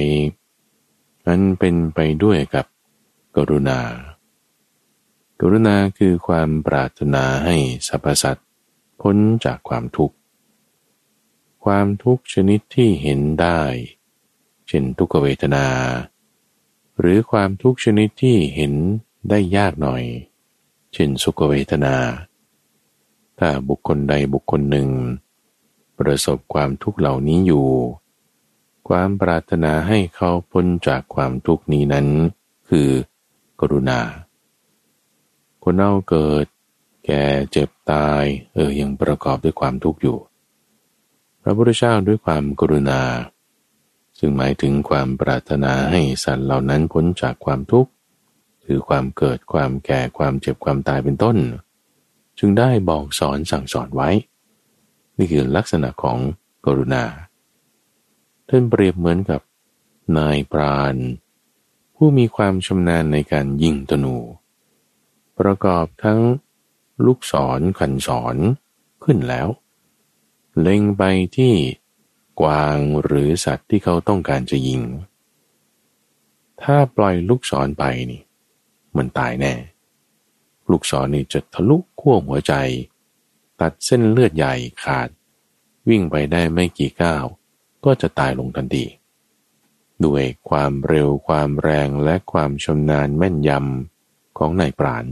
[1.27, 2.67] นั้นเป็นไปด้วยกับ
[3.37, 3.81] กรุณา
[5.41, 7.57] กรุณาคือความปรารถนาให้
[7.87, 8.49] สรรพสัตว์
[9.01, 10.17] พ้นจากความทุกข์
[11.65, 13.61] ความทุกข์ชนิดที่เห็นได้
[14.69, 15.67] เช่นทุกขเวทนา
[16.99, 18.73] หรือความทุกข์ชนิดที่เห็น
[19.29, 20.03] ได้ยากหน่อย
[20.93, 21.97] เช่นสุขเวทนา
[23.39, 24.89] ถ้าบุคคลใดบุคคลหนึ่ง
[25.99, 27.69] ประสบความทุกข์เหล่านี้อยู่
[28.95, 32.07] ความปรารถนาให้เขาพ้นจากความทุกข์นี้นั้น
[32.69, 32.89] คือ
[33.61, 34.01] กรุณา
[35.63, 36.47] คนเราเกิด
[37.07, 38.25] แก่เจ็บตาย
[38.55, 40.19] เออยังประกอบด้วยความทุกข์อยู่
[41.43, 43.01] พระพุทธเจ้าด้วยความกรุณา
[44.19, 47.91] ซึ่งหมายถึงความปรารถนาให้สัตว์เหล่านั้นพ้นจากความทุกข์
[48.65, 51.37] คือความเกิดความแก่ความเจ็บความตายเป็นต้น
[52.39, 54.11] จึงได้บอกสอนสั่งสอนไว้
[55.17, 56.19] นี่คือลักษณะของ
[56.67, 57.05] กรุณา
[58.53, 59.41] ท่านเปรียบเหมือนกับ
[60.19, 60.97] นายปราณ
[61.97, 64.17] ผู้มีความชำนาญในการยิงธนู
[65.39, 66.21] ประกอบทั้ง
[67.05, 68.37] ลูกศรขันศร
[69.05, 69.49] ขึ้นแล้ว
[70.61, 71.03] เล็งไป
[71.37, 71.55] ที่
[72.41, 74.83] กวางหรือสัตว์ที่เขาต้องการจะยิง
[76.63, 78.23] ถ้าปล่อยลูกศรไปนี่
[78.97, 79.55] มันตายแน่
[80.71, 82.55] ลูกศรนี่จะทะลุขั้วหัวใจ
[83.61, 85.09] ตัดเส้นเลือดใหญ่ขาด
[85.89, 87.25] วิ่งไปได้ไม่กี่ก้าว
[87.85, 88.85] ก็จะตายลงทันที
[90.05, 95.05] ด้วยความเร็วความแรงและความชำนาญแม่นยำของนายปราณ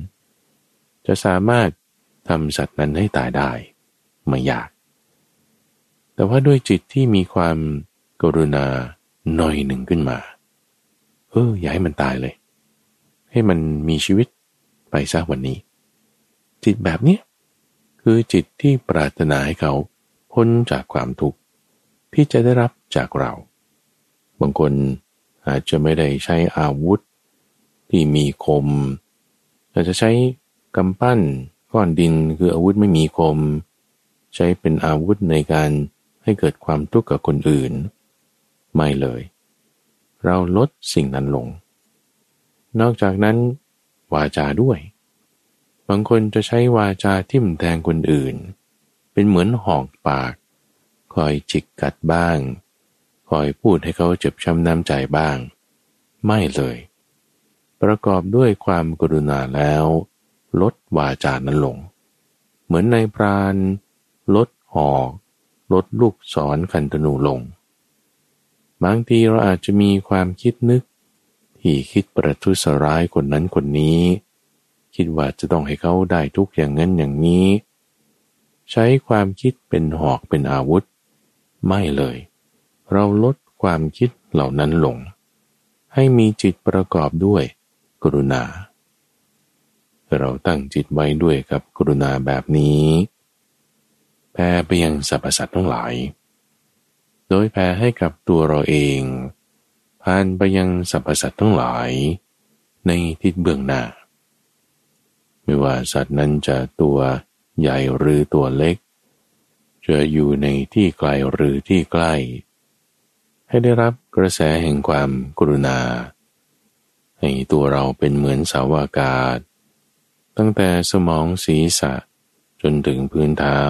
[1.07, 1.71] จะสามารถ
[2.29, 3.51] ทำสัตว์นั้นให้ตายได้
[4.29, 4.69] ไม่ยาก
[6.15, 7.57] แต่ว่าด้วยจิตที่มีความ
[8.23, 8.67] กรุณา
[9.37, 10.19] หน่อยหนึ่งขึ้นมา
[11.31, 12.35] เอออย่าให้มันตายเลย
[13.31, 14.27] ให้มันมีชีวิต
[14.91, 15.59] ไปซะวันนี้
[16.65, 17.19] จิตแบบนี้
[18.03, 19.73] คือจิตที่ปรารถนาให้เขา
[20.33, 21.39] พ้นจากความทุกข์
[22.12, 23.33] ที่จะได้รับจากเรา
[24.40, 24.73] บางคน
[25.49, 27.01] อาจจะไม่ได้ใช้อาวุธ
[27.90, 28.66] ที่มีคม
[29.73, 30.11] อาจจะใช้
[30.77, 31.21] กำปั้น
[31.73, 33.38] ก้อนดินคืออาวุธไม่มีคม
[34.35, 35.71] ใช้เป็นอาวุธในการ
[36.23, 37.73] ให้เกิดความทุกข์กับคนอื่น
[38.75, 39.21] ไม่เลย
[40.25, 41.47] เราลดสิ่งนั้นลง
[42.81, 43.37] นอกจากนั้น
[44.12, 44.79] วาจาด้วย
[45.88, 48.35] บางคนจะใช้วาจาทิ่มแทงคนอื่น
[49.12, 50.33] เป็นเหมือนหอกปาก
[51.25, 52.39] อยจิกกัดบ้าง
[53.31, 55.37] คอยพูดให้เขาเจ็บช้ำน้ำใจบ้าง
[56.27, 56.77] ไม่เลย
[57.83, 59.85] ประกอบด้วยความกรุณาแล้ว
[60.61, 61.77] ลดวาจานั้นลง
[62.65, 63.57] เหมือนในพราน
[64.35, 65.11] ลดหอก
[65.73, 67.41] ลดลูกศรคันธนูลง
[68.85, 70.83] บางทีเราอาจจะมีความคิดนึก
[71.61, 74.03] ที่คิดประทุษร้ายคนนั้นคนนี้
[74.95, 77.47] คิดว่าจะต้องให้เขาได้ทุกอย่างนั้นอย่างนี้
[78.71, 80.85] ใช้ความคิดเป็นหอกเป็นอาวุธ
[81.66, 82.16] ไม่เลย
[82.92, 84.97] เราลดความคิดเหล่านั้นลง
[85.94, 87.42] ให้มีจิตประกอบด้วย
[88.03, 88.42] กรุณา
[90.18, 92.83] เราตั้งจิตไว้ด้วยกับกรุณาแบบนี้
[94.33, 95.92] แผ่ไปยังสรรพสัตว์ทั้งหลาย
[97.29, 99.01] โดยแผ่ให้กับตัวเราเอง
[100.03, 101.90] ผ่านไปยังสรรพสัตว์ทั้งหลาย
[102.87, 102.90] ใน
[103.23, 103.83] ทิศเบื้องหน้า
[105.42, 106.99] ไม่ว่าสัตว์นั้นจะตัว
[107.61, 108.77] ใหญ่หรือตัวเล็ก
[109.88, 112.14] จะอยู่ในที่ไกลหรือที่ใกล้
[113.48, 115.79] ให้ได้รับกระแสแห่งความกรุณา
[117.20, 119.38] ให้ตัวเราเป็นเหมือนสาวอากาศ
[120.37, 121.94] ตั้งแต่สมองศีรษะ
[122.62, 123.61] จนถึงพื้นเท้า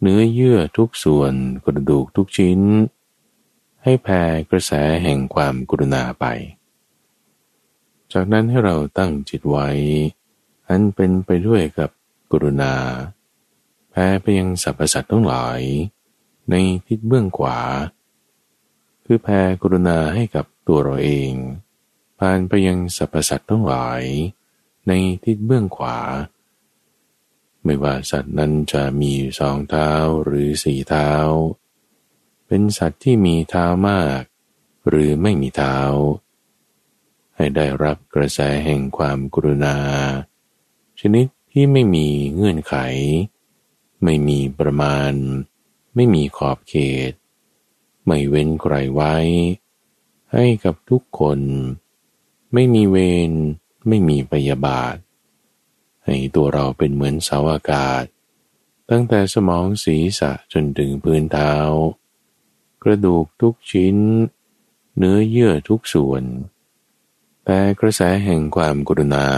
[0.00, 1.32] เนื้อเยื่อทุกส่วน
[1.64, 2.60] กระดูกทุกชิ้น
[3.82, 4.72] ให้แผ่กระแส
[5.02, 6.26] แห่งความกรุณาไป
[8.12, 9.68] จากนั้นให้เราตั้งจิตไว้
[10.68, 11.90] อันเป็นไปด้วยกับ
[12.32, 12.72] กรุณา
[13.98, 15.60] แผ่ไปยังสรรพสัตว์ทั้งหลาย
[16.50, 16.54] ใน
[16.86, 17.58] ทิศเบื้องขวา
[19.04, 21.32] คือแผ่กรุณาให้กับตัวเราเอง
[22.18, 24.02] ผ่านไปยังสรรพสัตว์ทั้งหลาย
[24.88, 24.92] ใน
[25.24, 25.98] ทิศเบื้องขวา
[27.64, 29.90] ไม่ว่าสัตว์นั้นจะมีสองเท้า
[30.24, 31.10] หรือสี่เท้า
[32.46, 34.20] เป็นสัตว์ที่มีเท้ามาก
[34.88, 35.78] หรือไม่มีเท้า
[37.36, 39.76] ให้ได้รับกระแสแห่งความกรุณา
[41.00, 42.76] ชนิดที่ไม่มีเงื่อนไข
[44.04, 45.12] ไม่มีประมาณ
[45.94, 46.74] ไม่มีขอบเข
[47.10, 47.12] ต
[48.06, 49.14] ไม่เว้นใครไว้
[50.32, 51.40] ให้กับทุกคน
[52.52, 52.96] ไม่มีเว
[53.30, 53.32] ร
[53.88, 54.96] ไม่มีพยาบาท
[56.04, 58.04] ให้ตัวเราเป็นเหมือนเสาอากาศ
[58.90, 61.54] ตั้งแต่สมองศีรษะจนถึงพื้นเท้า
[62.82, 63.96] กระดูกทุกชิ้น
[64.96, 66.22] เนื้อเยื่อทุกส่วน
[67.44, 69.28] แต่กระแสแห่งความกรุณา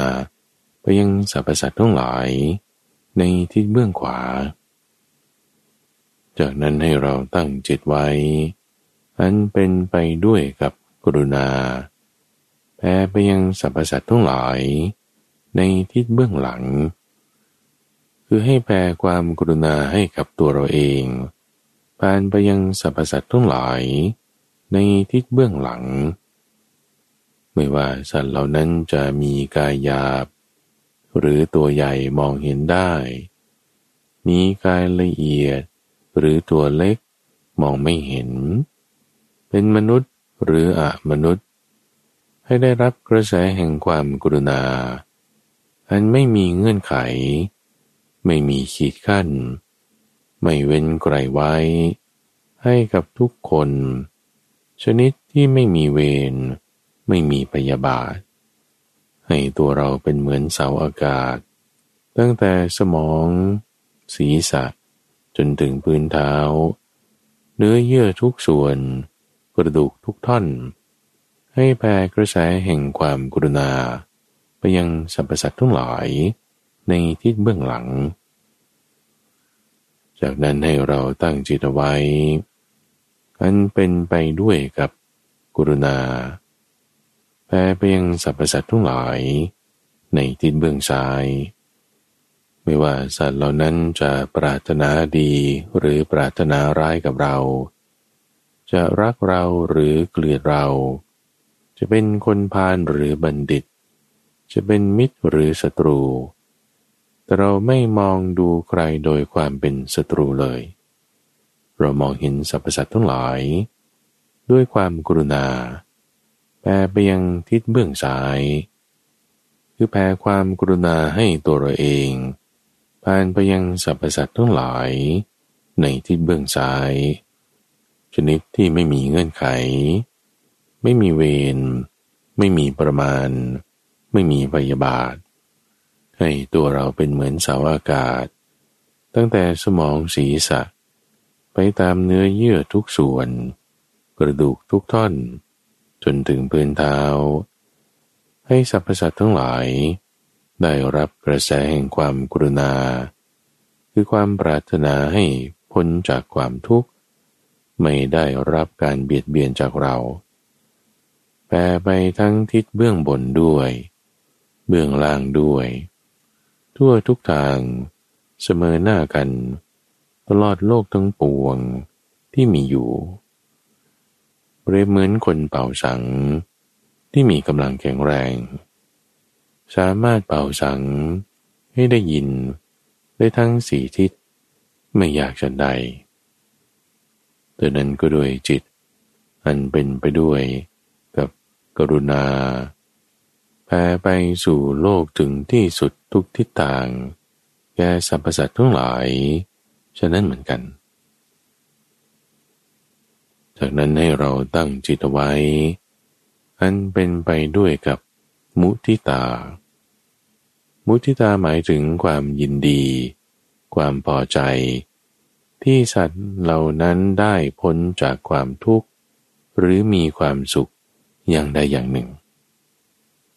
[0.81, 2.29] ไปยังสรรพสัตว์ทั้งหลาย
[3.19, 4.19] ในทิศเบื้องขวา
[6.39, 8.07] จากนั้นให้เราตั้งจิตไว้
[9.19, 9.95] อันเป็นไป
[10.27, 10.73] ด้วยกับ
[11.05, 11.49] กรุณา
[12.77, 14.61] แผ่ไปยังสรรพสัตว์ทั้งหลาย
[15.57, 15.61] ใน
[15.93, 16.63] ทิศเบื้องหลัง
[18.27, 21.05] คือให้แผ่ความกรุณาให้กับตัวเราเอง
[22.01, 23.83] ผ่านไปยังสรรพสัตว์ทั้งหลาย
[24.73, 24.77] ใน
[25.13, 25.83] ทิศเบื้องหลัง
[27.55, 30.27] ไม่ว่าสัตว์เหล่านั้นจะมีกายหยาบ
[31.19, 32.91] หรือตัวใหญ่มองเห็นได้
[34.27, 35.63] มีกายละเอียด
[36.19, 36.97] หรือตัวเล็ก
[37.61, 38.31] มองไม่เห็น
[39.49, 40.11] เป็นมนุษย์
[40.45, 41.45] หรืออะมนุษย์
[42.45, 44.63] ให้ได้รับกระแสแห่งความกรุณา
[45.91, 46.95] อันไม่มีเงื่อนไข
[48.27, 49.29] ไม่มีขีดขั้น
[50.43, 51.55] ไม่เว้นไกลไว้
[52.65, 53.71] ให้กับทุกคน
[54.83, 55.99] ชนิดที่ไม่มีเว
[56.33, 56.35] ร
[57.09, 58.17] ไม่มีพยาบาท
[59.29, 61.37] ให้ตัวเราเป็นเหมือนเสาอากาศ
[62.19, 63.27] ตั้งแต่สมอง
[64.15, 64.65] ศีรษะ
[65.37, 66.33] จนถึงพื้นเท้า
[67.57, 68.77] เนื้อเยื่อทุกส่วน
[69.57, 70.45] กระดูกทุกท่อน
[71.55, 73.71] ให้แผ่กระแสแห่งความกรุณา
[74.59, 76.07] ไปยังสรรพสัตว์ทั้งหลาย
[76.89, 77.87] ในทิศเบื้องหลัง
[80.21, 81.93] จากนั้นให้เราตั้งจิตไว้
[83.41, 84.91] อันเป็นไปด้วยกับ
[85.57, 85.97] กรุณา
[87.51, 89.21] แผ่ไปยังสรรพสัตว์ทั้งหลาย
[90.15, 91.25] ในทิศเบื้องซ้าย
[92.63, 95.33] ไม่ว่าสัตว์เหล่านั้นจะปรารถนาดี
[95.79, 97.37] หรือปรารถนาร้ายกับเรา
[98.71, 100.67] จะรักเราหรือเกลียดเรา
[101.79, 103.65] จะเป็นคนพาลหรือบัณฑิต
[104.53, 106.01] จะเป็นมิตรหรือศัตรู
[107.25, 110.61] แต่เราไม่มองดูใครโดยความเป็นศัตรูเลย
[111.79, 113.41] เรามองเห็นสรรพสัตว์ทั้งหลาย
[114.51, 115.47] ด้วยความกรุณา
[116.71, 118.41] ผ่ไปยังทิศเบื้องซ้าย
[119.75, 122.11] คือแผ่ความกรุณาให้ตัวเราเอง
[123.05, 124.91] ผ่านไปยังสรรพสัตว์ทั้งหลาย
[125.81, 126.93] ในทิศเบื้องซ้าย
[128.15, 129.45] ชนิดที่ไม่มีเงื่อนไข
[130.83, 131.23] ไม่มีเว
[131.57, 131.59] ร
[132.39, 133.29] ไม่มีประมาณ
[134.13, 135.15] ไม่มีพยาบาท
[136.19, 138.27] ให้ตัวเราเป็นเหมือนเสาอากาศ
[139.15, 140.63] ตั้งแต่สมองศีรษะ
[141.55, 143.29] ไปตามเนื้อเยื่อทุกส่วน
[144.19, 145.15] กระดูกทุกท่อน
[146.05, 146.99] จนถึงพื้นเท้า
[148.47, 149.67] ให้สรรพสัตว์ทั้งหลาย
[150.63, 152.73] ได้รับกระแสแห่งความกรุณา
[153.93, 155.25] คือความปรารถนาให้
[155.73, 156.89] พ้นจากความทุกข์
[157.83, 159.97] ไม่ได้รับการเบียดเบียนจากเรา
[161.47, 163.71] แผ่ไปทั้งทิศเบื้องบนด้วย
[164.69, 165.67] เบื้องล่างด้วย
[166.77, 167.59] ทั่วทุกทาง
[168.43, 169.29] เสมอหน้ากัน
[170.29, 171.57] ตลอดโลกทั้งปวง
[172.35, 172.91] ที่มีอยู่
[174.71, 176.03] เรียบเหมือนคนเป่าสัง
[177.13, 178.35] ที่มีกำลังแข็งแรง
[179.77, 180.81] สามารถเป่าสัง
[181.75, 182.29] ให้ได้ยิน
[183.17, 184.11] ได้ทั้งสี่ทิศ
[184.97, 185.67] ไม่อยากจะใด
[187.57, 188.63] แต่นั้นก็ด้วยจิต
[189.45, 190.43] อันเป็นไปด้วย
[191.79, 192.25] กรุณา
[193.67, 194.09] แผ่ไป
[194.45, 196.87] สู่โลกถึงที่สุดทุกทิศทาง
[197.77, 199.07] แก่สรรพสัตว์ทั้งหลาย
[199.99, 200.61] ฉะนั้นเหมือนกัน
[203.59, 205.31] จากนั้นให้เราตั้งจิตไว้
[206.61, 207.99] อันเป็นไปด้วยกับ
[208.61, 209.25] มุทิตา
[210.87, 212.83] มุทิตาหมายถึงความยินดี
[213.75, 214.39] ความพอใจ
[215.63, 218.87] ที่สัตว์เหล่านั้นได้พ้นจากความทุกข์
[219.59, 220.71] หรือมีความสุข
[221.31, 222.09] อย่างใดอย่างหนึ่ง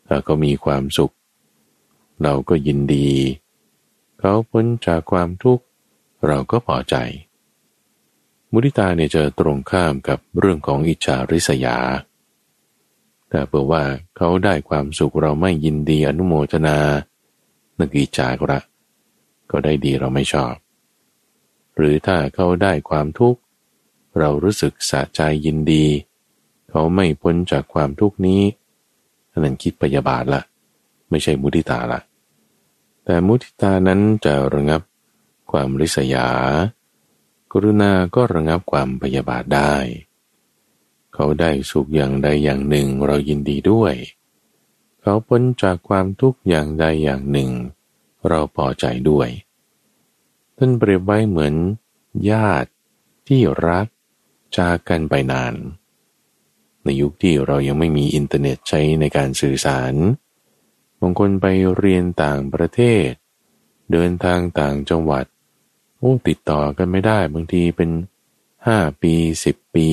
[0.08, 1.14] ถ้าก็มีความสุข
[2.24, 3.10] เราก็ยินดี
[4.20, 5.64] เขาพ้นจากความทุกข์
[6.28, 6.96] เราก็พอใจ
[8.52, 11.78] มุทิตาเนี่ยจะตรงข้ามกับเรื่องของอิจฉาริษยา
[13.30, 13.84] แต่เผื่อว่า
[14.18, 16.78] เขาได้ความสุขเราไม่ยินดีอนุโมทนา
[17.80, 18.60] นักอิจฉากระ
[19.52, 20.54] ก็ได้ดีเราไม่ชอบ
[21.76, 23.40] หรือถ้าเขาได้ความทุกข์
[24.20, 25.86] เรารู้สึกสะใจยินดี
[26.70, 28.42] เขาไม่พ้นจากความทุกข์นี้
[29.44, 30.42] นั่นคิดพยาบาทละ
[31.10, 32.00] ไม่ใช่มุทิตาละ
[33.06, 34.82] แต่มุทิตานั้นจะระงับ
[35.52, 36.28] ความริษยา
[37.52, 39.76] กรุณาก็ระงับความพยาบาทได้
[41.14, 43.94] เขาได้สุขอย่างใดอย่างหนึ่งเรายินดีด้วย
[45.02, 47.52] เขาพ้นจากความทุกข์อย่างใดอย่างหนึ่ง
[48.28, 49.30] เราพอใจด้วย
[50.58, 51.54] ท่านเปรียบไว้เหมือน
[52.32, 52.70] ญาติ
[53.28, 53.88] ที่รัก
[54.58, 55.54] จากกันไปนาน
[56.84, 59.94] ในยุคที่เรายังไม่มีอินเทอร์เน็ตใช้ในการสื่อสาร
[61.02, 61.46] บางคนไป
[61.78, 63.10] เรียนต่างประเทศ
[63.92, 65.26] เดินทางต่างจังหวัด
[66.02, 67.90] โอ้ติดต่อกันไม่ได้ บางทีเป็น
[68.68, 69.90] ห้าปีสิบปี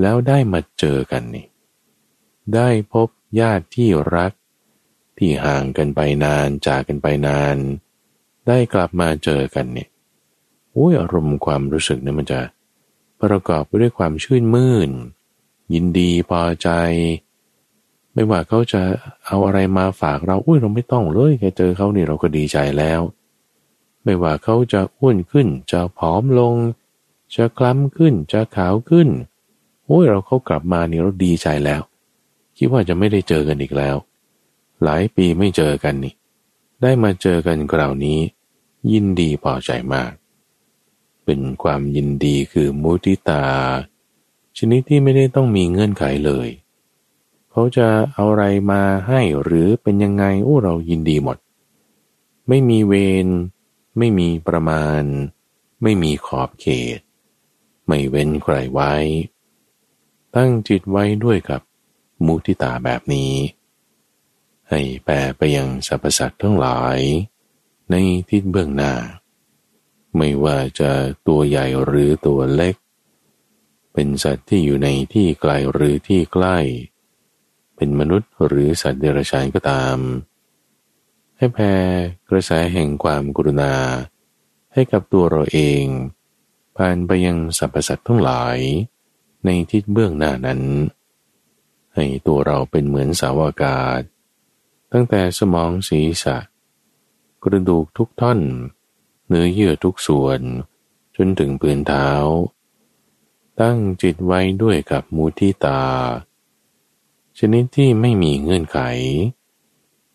[0.00, 1.46] แล้วได้มาเจอกันนี่
[2.54, 3.08] ได้พบ
[3.40, 4.32] ญาติที่รัก
[5.18, 7.56] ที่ห่างกันไปนานจากกันไปนาน
[8.46, 9.88] ได้กลับมาเจอกันเนี่ย
[10.72, 12.40] โอ้ยอารมณ์ความรู้สึกเนี่ยมันจะ
[13.22, 14.90] ประกอบไปด้วยความชื่นมื่น
[15.74, 16.68] ยินดีพอใจ
[18.14, 18.82] ไม่ว่าเขาจะ
[19.26, 23.00] เอาอะไรมาฝากเราอุ้ยเราไม่ต้องเลยแค่เจอเขานี่เราก็ดีใจแล้ว
[24.04, 26.54] ไม่ว่าเขาจะอ้วนขึ้น จะผอมลง
[27.34, 29.08] จะคล้ำขึ้น จะขาวขึ้น
[29.86, 31.82] โอ้ยเราเขากลับมานี่เราดีใจแล้ว
[32.56, 33.96] คิดว่าจะไม่ได้เจอกันอีกแล้ว
[34.82, 36.14] หลายปีไม่เจอกันนี่
[36.82, 38.18] ได้มาเจอกันคราวนี้
[38.92, 40.12] ยินดีพอใจมาก
[41.24, 43.44] เป็นความยินดีคือมุติตา
[44.58, 46.48] ชนิดที่ไม่ได้ต้องมีเงื่อนไขเลย
[47.50, 51.36] เขาจะเอาอะไรมาให้หรือเป็นยังไงโอ้เรายินดีหมด
[52.48, 53.26] ไม่มีเวร
[53.98, 55.02] ไม่มีประมาณ
[55.82, 56.98] ไม่มีขอบเขต
[57.86, 58.92] ไม่เว้นใครไว้
[60.36, 61.60] ตั้งจิตไว้ด้วยกับ
[62.26, 63.32] มุทิตาแบบนี้
[64.68, 66.98] ให้แปลไปยังสรรพสัตว์ทั้งหลาย
[67.90, 67.94] ใน
[68.28, 68.94] ทิศเบื้องหน้า
[70.16, 70.90] ไม่ว่าจะ
[71.26, 72.74] ตัวใหญ่หรือตัวเล็ก
[73.92, 76.58] เป็นสัตว์ที่อยู่ในที่ไกลหรือที่ใกล้
[77.76, 79.96] เป็นมนุษย์หรือสัตว์เดรัจฉานก็ตาม
[81.36, 81.72] ให้แผ่
[82.28, 83.74] กระแสแห่งความกรุณา
[84.72, 85.84] ให้กับตัวเราเอง
[86.76, 88.58] ผ่านไปยังสรรพสัตว์ทั้งหลาย
[89.44, 90.62] ในทิศเบื้องหน้านั้น
[91.94, 94.00] ให้ตัวเราเป็นเหมือนสาวอากาศ
[94.92, 96.38] ตั้งแต่สมองศีรษะ
[97.44, 98.40] กระดูกทุกท่อน
[99.28, 100.40] เนื้อเยื่อทุกส่วน
[101.16, 102.08] จนถึงปืนเท้า
[103.60, 105.82] ตั้งจิตไว้ด้วยกับมุทิตา
[107.38, 108.78] ชนิดที่ไม่มีเงื่อนไข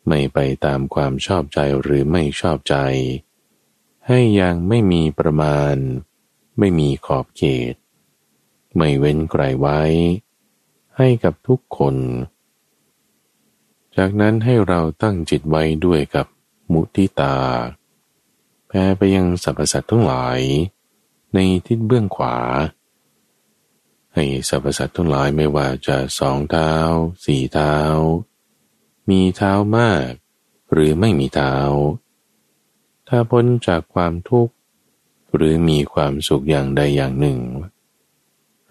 [0.10, 2.76] ไม่ไปตามความชอบใจหรือไม่ชอบใจ
[4.07, 5.76] ให้ยังไม่มีประมาณ
[6.60, 7.76] ไม่มีขอบเขต
[8.78, 9.82] ไม่เว้นใครไว้
[10.97, 11.95] ให้กับทุกคน
[13.97, 16.28] จากนั้นให้เราตั้งจิตไว้ด้วยกับ
[16.72, 17.36] มุทิตา
[18.68, 20.39] แพ้ไปยังสรรพสัตว์ทั้งหลาย
[21.34, 22.38] ในทิศเบื้องขวา
[24.14, 26.72] ให้สรรพสัตว์ทั้งหลายไม่ว่าจะสองเท้า
[27.26, 27.76] สี่เท้า
[29.10, 30.10] มีเท้ามาก
[30.72, 31.53] หรือไม่มีเท้า
[33.07, 34.53] ถ้าพ้นจากความทุกข์
[35.36, 37.39] หรือมีความสุขอย่างใดอย่างหนึ่ง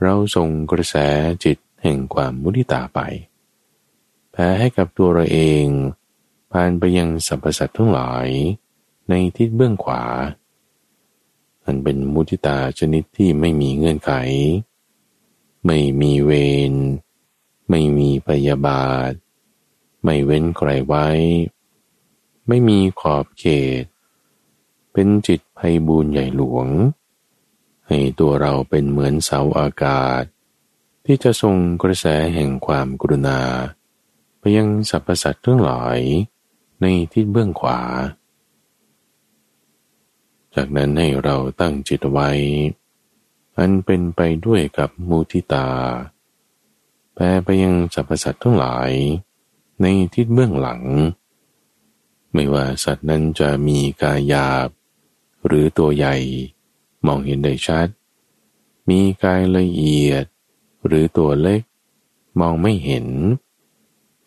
[0.03, 0.97] เราส่งกระแส
[1.45, 3.01] จิตแห่งความมุทิตาไป
[4.31, 5.65] แผ่ให้กับตัวเราเอง
[6.53, 8.29] ผ่านไปยังสรรพสัตว์ทั้งหลาย
[9.09, 10.03] ในทิศเบื้องขวา
[11.65, 14.13] อันเป็นมุทิตาชนิดที่ไม่มีเงื่อนไข
[15.67, 16.33] ไม่มีเว
[16.71, 16.73] ร
[17.71, 19.13] ไม่มีพยาบาท
[20.03, 21.07] ไม่เว้นใครไว้
[22.49, 23.45] ไม่มีขอบเข
[23.83, 23.85] ต
[24.93, 26.69] เป็นจิตภัยบูญใหญ่หลวง
[27.89, 30.23] ให้ตัวเราเป็นเหมือนเสาอากาศ
[31.05, 33.41] ที่จะทรงกระแสแห่งความกรุณา
[34.39, 35.99] ไปยังสรรพสัตว์ทั้งหลาย
[36.81, 37.81] ในทิศเบื้องขวา
[40.55, 42.31] จากนั้นให้เราตั้งจิตไว้
[43.59, 45.69] อันเป็นไปด้วยกับมุทิตา
[47.15, 48.91] แปไปยังสรรพสัตว์ทั้งหลาย
[49.83, 50.83] ในทิศเบื้องหลัง
[52.33, 54.69] ไม่ว่าสัตว์นั้นจะมีกายหยาบ
[55.47, 56.17] หรือตัวใหญ่
[57.07, 57.89] มองเห็นได้ชัด
[58.89, 60.25] มีกายละเอียด
[60.87, 61.63] หรือตัวเล็ก
[62.41, 63.07] มองไม่เห็น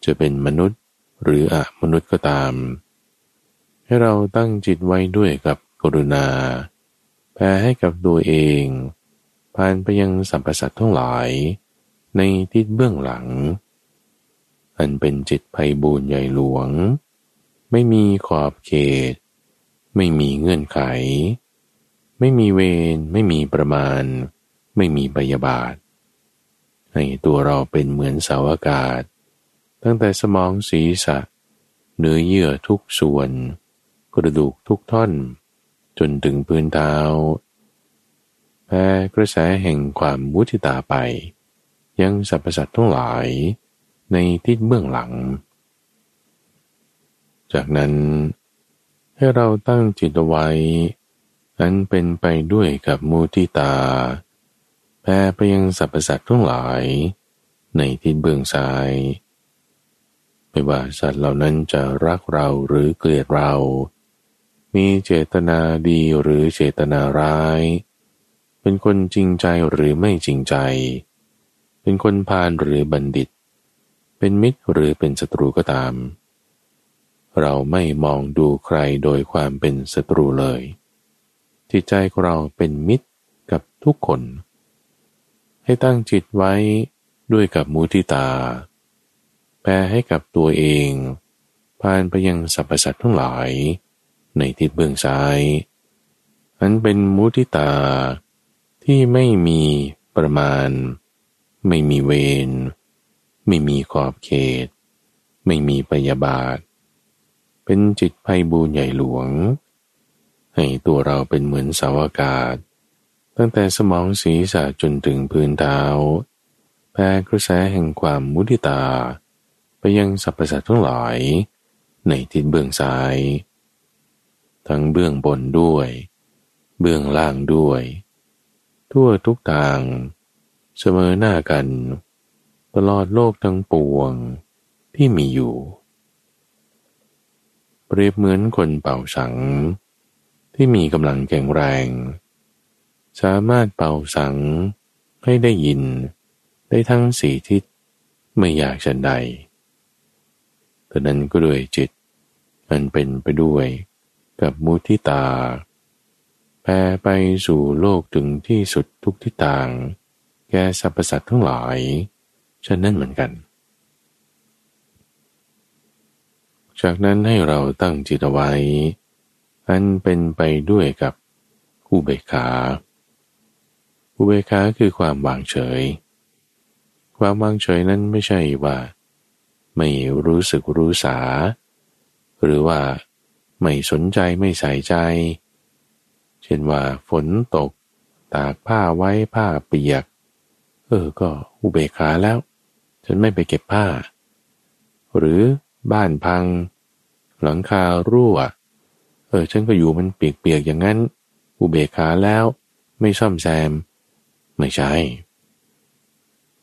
[0.04, 0.80] จะเป็นมนุษย์
[1.24, 2.54] หรืออะมนุษย์ก็ตาม
[3.86, 6.28] ให้เราตั้งจิตไว้ด้วยกับกรุณา
[7.34, 8.64] แผ่ให้กับตัวเอง
[9.56, 11.30] ผ่านไปยังสัมปสัตทั้งหลาย
[12.18, 12.22] ใน
[12.52, 13.26] ทิศเบื้องหลัง
[14.78, 16.70] อันเป็นจิตภัยบูญใหญ่หลวง
[17.72, 18.72] ไม่มีขอบเข
[19.12, 19.14] ต
[19.96, 20.80] ไม่มีเงื่อนไข
[22.20, 22.62] ไม่มีเว
[22.96, 24.04] รไม่มีประมาณ
[24.78, 25.74] ไม่มีบยาบาท
[26.94, 29.02] ให้ตัวเราเป็นเหมือนเสาอากาศ
[29.84, 31.18] ตั้งแต่สมองศีรษะ
[32.00, 33.30] เนื้อเยื่อทุกส่วน
[34.16, 35.12] กระดูกทุกท่อน
[36.00, 36.94] จนถึงพื้นเท้า
[38.68, 40.96] แผ่กระแสแห่งความมุทิตาไป
[42.02, 43.28] ยังสรรพสัตว์ทั้งหลาย
[44.12, 45.12] ในทิศเบื้องหลัง
[47.54, 47.94] จากนั้น
[49.18, 50.48] ให้เราตั้งจิตไว้
[51.60, 53.74] นั้นเป็นไปด้วยกับมุทิตา
[55.02, 56.84] แผ่ไปยังสรรพสัตว์ทั้งหลาย
[57.78, 58.92] ในทิศเบื้องซ้าย
[60.50, 63.54] ไม่ว่าสัตว์เหล่านั้นจะรักเราหรือเกลียดเรา
[64.74, 65.60] มีเจตนา
[65.90, 67.62] ดีหรือเจตนาร้าย
[68.62, 70.56] เป็นคนจริงใจหรือไม่จริงใจ
[71.82, 73.30] เป็นคนพาลหรือบัณฑิต
[74.24, 75.94] เป็นมิตรหรือเป็นศัตรูก็ตาม
[77.40, 80.62] เราไม่มองดูใครโดยความเป็นศัตรูเลย
[81.72, 83.08] จิตใจของเราเป็นมิตร
[83.52, 84.22] กับทุกคน
[85.64, 86.54] ให้ตั้งจิตไว้
[87.34, 88.30] ด้วยกับมุทิตา
[89.62, 90.90] แปลให้กับตัวเอง
[91.82, 93.50] ผ่านไปยังสรรพสัตว์ทั้งหลาย
[94.38, 95.40] ในทิศเบื้องซ้าย
[96.60, 97.72] อันเป็นมุติตา
[98.84, 99.62] ที่ไม่มี
[100.16, 100.70] ประมาณ
[101.68, 102.12] ไม่มีเว
[102.48, 102.50] ร
[103.48, 104.30] ไม่มีขอบเข
[104.66, 104.68] ต
[105.46, 106.58] ไม่มีปยาบาท
[107.66, 109.28] เป็นจิตภัยบูญใหญ่หลวง
[110.56, 112.56] ให้ตัวเราเป็นเหมือนสาวากาศ
[113.38, 115.80] ตั้งแต่สมองศีรษะจนถึงพื้นเท้า
[116.92, 118.84] แผ่กระแสแห่งความมุติตา
[119.80, 121.18] ไปยังสรรพสัตว์ทั้งหลาย
[122.08, 123.16] ในทิศเบื้องซ้าย
[124.68, 125.88] ทั้งเบื้องบนด้วย
[126.80, 127.82] เบื้องล่างด้วย
[128.92, 129.80] ทั่วทุกทาง
[130.80, 131.68] เสมอหน้ากัน
[132.76, 134.14] ตลอดโลกทั้งปวง
[134.96, 135.56] ที่มีอยู่
[137.88, 139.36] เปรียบเหมือนคนเป่าสัง
[140.56, 141.88] ที่มีกำลังแข็งแรง
[143.22, 144.36] สามารถเป่าสัง
[145.24, 145.82] ให้ได้ยิน
[146.70, 147.64] ได้ทั้งสีทิศ
[148.38, 149.12] ไม่อยากฉันใด
[150.90, 151.90] ดังนั้นก็ด้วยจิต
[152.70, 153.68] มันเป็นไปด้วย
[154.42, 155.26] กับมุทิตา
[156.62, 157.08] แผ่ไป
[157.46, 159.68] สู่โลกถึงที่สุดทุกทิศทาง
[160.50, 161.78] แก่สรรพสัตว์ทั้งหลาย
[162.66, 163.32] ฉะนั้นเหมือนกัน
[166.82, 168.50] จากนั้นให้เราตั้งจิตไว้
[169.68, 171.14] อันเป็นไปด้วยกับ
[171.90, 172.48] อุเบกขา
[174.16, 175.82] อุเบกขาคือความวางเฉย
[177.18, 178.78] ความวางเฉยนั้นไม่ใช่ว่า
[179.78, 179.90] ไม่
[180.26, 181.18] รู้สึกรู้สา
[182.44, 182.80] หรือว่า
[183.62, 184.96] ไม่สนใจไม่ใส่ใจ
[186.44, 187.72] เช่นว่าฝนตก
[188.34, 190.04] ตากผ้าไว้ผ้าเปียก
[190.88, 191.30] เออก็
[191.62, 192.38] อุเบกขาแล้ว
[193.14, 193.86] นไม่ไปเก็บผ้า
[195.18, 195.42] หรือ
[195.92, 196.44] บ้านพัง
[197.42, 198.38] หลังคารั่ว
[199.30, 200.98] เออฉันก็อยู่มันเปียกๆอย่างนั้น
[201.60, 202.44] อุเบกขาแล้ว
[203.00, 203.72] ไม่ซ่อมแซม
[204.58, 204.94] ไม่ใช่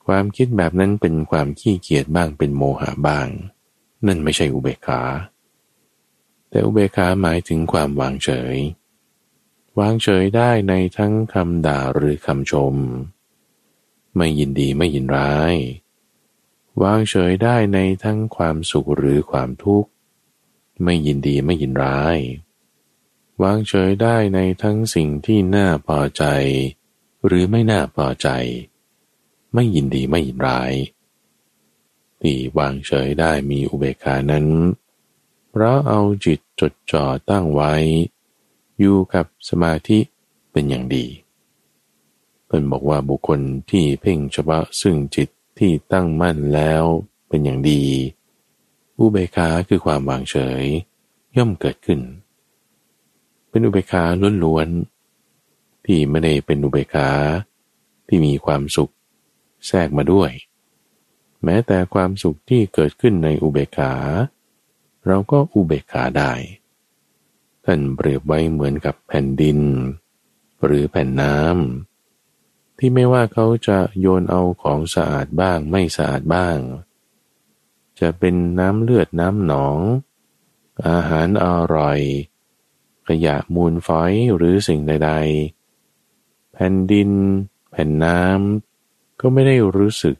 [0.07, 3.29] ความคิดแบบนั้นเป็นความขี้เกียจบ้างเป็นโมหะบ้าง
[4.07, 5.03] นั่นไม่ใช่อุเบกขา
[6.49, 8.57] แต่อุเบกขาหมายถึงความวางเฉย
[9.79, 12.75] วางเฉยได้ในทั้งคำด่าหรือคำชม
[14.17, 15.55] ไม่ยินดีไม่ยินร้าย
[16.83, 19.91] วางเฉยได้ในทั้งความสุขหรือความทุกข์
[20.85, 22.19] ไม่ยินดีไม่ยินร้าย
[23.43, 26.25] วางเฉยได้ในทั้งสิ่งที่น่าพอใจ
[27.27, 28.29] หรือไม่น่าพอใจ
[29.55, 30.73] ไม่ยินดีไม่ยินร้าย
[32.21, 34.47] ที่วางเฉยได้มีอุเบกขานั้น
[35.51, 37.75] เพราะเอาจิตจดจ่อตั้งไว้
[38.79, 39.99] อยู่กับสมาธิ
[40.53, 41.07] เป็นอย่างดี
[42.47, 46.83] เป็นบอกว่าบุคคลที่เพ่งเฉพาะซึ่งจิต ที่ตั้งมั่นแล้ว
[47.29, 47.85] เป็นอย่างดี
[48.99, 50.65] อุเบกขาคือความวางเฉย
[51.37, 52.01] ย่อมเกิดขึ้น
[53.49, 54.05] เป็นอุเบกขา
[54.45, 57.11] ล้วนๆที่ไม่ได้เป็นอุเบกขา
[58.09, 58.93] ที่มีความสุข
[59.67, 60.31] แทรกมาด้วย
[61.45, 63.93] แม้แต่ความสุขที่เกิดขึ้นในอุเบกขา
[65.07, 66.33] เราก็อุเบกขาได้
[67.65, 69.59] ท่านเปรียบไว้เหมือนกับแผ่นดิน
[70.65, 71.98] หรือแผ่นน้ำ
[72.79, 76.59] ที่ไม่ว่าเขาจะโยนเอาของสะอาดบ้างไม่สะอาดบ้าง
[78.01, 79.79] จะเป็นน้ำเลือดน้ำหนอง
[80.89, 82.01] อาหารอร่อย
[83.09, 85.13] ขยะมูลฝอยหรือสิ่งใด
[85.83, 87.11] ๆ แผ่นดิน
[87.71, 90.17] แผ่นน้ำก็ไม่ได้รู้สึก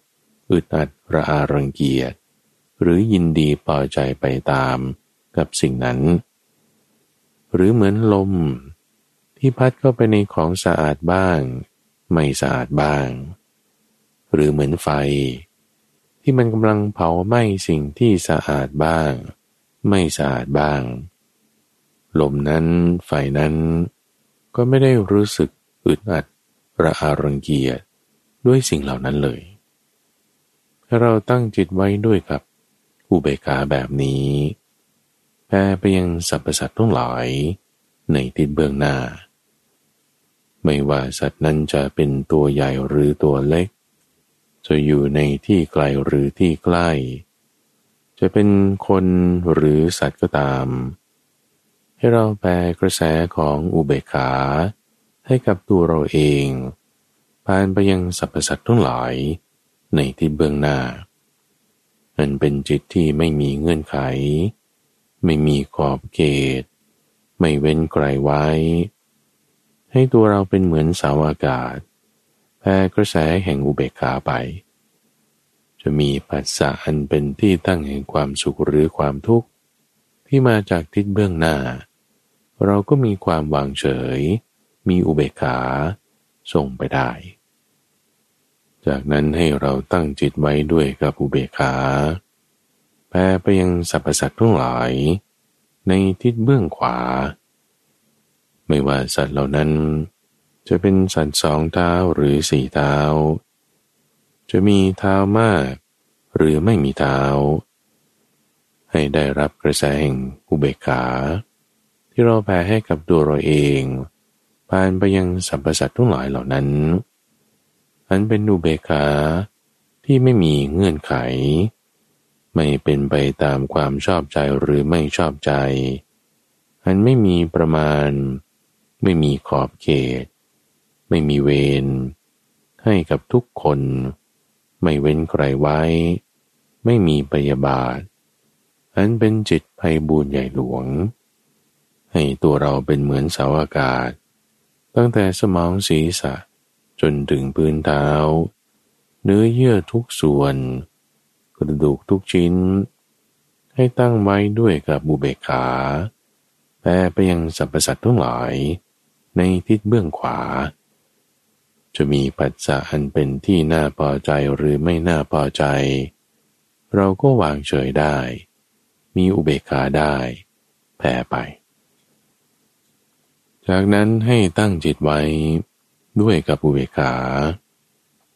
[0.51, 2.13] อึดอัดระอารังเกียจ
[2.81, 4.79] หรือยินดีพอใจไปตาม
[5.37, 6.01] กับสิ่งนั้น
[7.55, 8.33] หรือเหมือนลม
[9.37, 11.41] ที่พัดเข้าไปในของสะอาดบ้าง
[12.13, 13.09] ไม่สะอาดบ้าง
[14.33, 14.89] หรือเหมือนไฟ
[16.23, 19.13] ที่มันกำลังเผาไหม้สิ่งที่สะอาดบ้าง
[19.89, 20.83] ไม่สะอาดบ้าง
[22.21, 22.67] ลมนั้น
[23.07, 23.55] ไฟนั้น
[24.55, 25.51] ก็ไม่ได้รู้สึก
[25.87, 26.25] อึดอัด
[26.83, 27.81] ระอารังเกียจ
[28.47, 29.41] ด้วยสิ่งเหล่านั้นเลย
[30.87, 32.41] ถ้าเราตั้งจิตไว้ด้วยกับ
[33.11, 34.27] อุเบกขาแบบนี้
[35.47, 37.27] แพ้ไปยังสรรพสัตว์ทั้งหลาย
[38.13, 38.97] ในทิศเบื้องหน้า
[40.65, 43.69] ไม่ว่าสัตว์นั้นจะเป็นตัวใหญ่หรือตัวเล็ก
[44.67, 46.91] จะอยู่ในที่ไกลหรือที่ใกล้
[48.19, 48.49] จะเป็น
[48.87, 49.07] คน
[49.53, 50.67] หรือสัตว์ก็ตาม
[51.97, 53.03] ให้เราแปลกระแส
[53.37, 54.31] ของอุเบกขา
[55.27, 56.47] ให้กับตัวเราเอง
[57.47, 59.15] ผ่านไปยังสรรพสัตว์ทั้งหลาย
[59.95, 60.79] ในที่เบื้องหน้า
[62.17, 63.99] มันเป็นจิตที่ไม่มีเงื่อนไข
[65.25, 66.21] ไม่มีขอบเข
[66.61, 66.63] ต
[67.41, 68.45] ไม่เว้นไกลไว้
[69.93, 71.77] ให้ตัวเราเป็นเหมือนสาวอากาศ
[72.61, 74.33] แผ่กระแสแห่งอุเบกขาไป
[75.81, 79.49] จะมีปัสสะอันเป็นที่ตั้งแห่งความสุขหรือความทุกข์
[80.27, 81.57] ที่มาจากทิศเบื้องหน้า
[82.65, 83.87] เราก็มีความวางเฉ
[84.19, 84.21] ย
[84.89, 85.57] มีอุเบกขา
[86.53, 87.11] ส่งไปได้
[88.87, 91.75] จากนั้นให้เราตั้งจิตไว้ด้วยกับอุเบกขา
[93.09, 94.93] แผ่ไปยังสรรพสัตว์ทั้งหลาย
[95.89, 96.99] ในทิศเบื้องขวา
[98.69, 99.71] ไม่ว่าสัตว์เหล่านั้น
[100.69, 102.95] จะเป็นสัตว์สองเท้าหรือสี่เท้า
[104.51, 105.73] จะมีเท้ามาก
[106.37, 107.21] หรือไม่มีเท้า
[108.91, 110.17] ให้ได้รับกระแสแห่ง
[110.49, 111.05] อุเบกขา
[112.11, 113.83] ที่เราแผ่ให้กับตัวเราเอง
[114.71, 116.69] ผ่านไปยังสรรพสัตว์ทั้งหลายเหล่านั้น
[118.09, 119.07] อันเป็นอุเบกขา
[120.05, 121.15] ที่ไม่มีเงื่อนไข
[122.55, 125.53] ไม่เป็นไปตามความชอบใจหรือไม่ชอบใจ
[126.85, 128.11] อันไม่มีประมาณ
[129.03, 129.89] ไม่มีขอบเข
[130.23, 130.25] ต
[131.09, 131.51] ไม่มีเว
[131.85, 131.87] ร
[132.85, 133.81] ให้กับทุกคน
[134.83, 135.81] ไม่เว้นใครไว้
[136.85, 137.99] ไม่มีปยาบาท
[138.95, 140.85] อันเป็นจิตภัยบูญใหญ่หลวง
[142.13, 144.11] ให้ตัวเราเป็นเหมือนเสาอากาศ
[144.95, 146.35] ตั้งแต่สมองศีรษะ
[147.01, 148.07] จนถึงพื้นเท้า
[149.25, 150.57] เนื้อเยื่อทุกส่วน
[151.57, 152.55] กระดูกทุกชิ้น
[153.75, 155.67] ให้ตั้งไว้ด้วยกับบุเบกขา
[156.81, 158.55] แผ่ไปยังสรรพสัตว์ทั้งหลาย
[159.39, 160.39] ในทิศเบื้องขวา
[161.97, 165.65] จะมีปัจจะอันเป็นที่น่าพอใจหรือไม่น่าพอใจ
[166.95, 168.17] เราก็วางเฉยได้
[169.17, 170.15] มีอุเบกขาได้
[170.99, 171.37] แผ่ไป
[173.69, 175.21] จากนั้นให้ตั้งจิตไว้
[176.21, 177.13] ด้วยกับอุเบกขา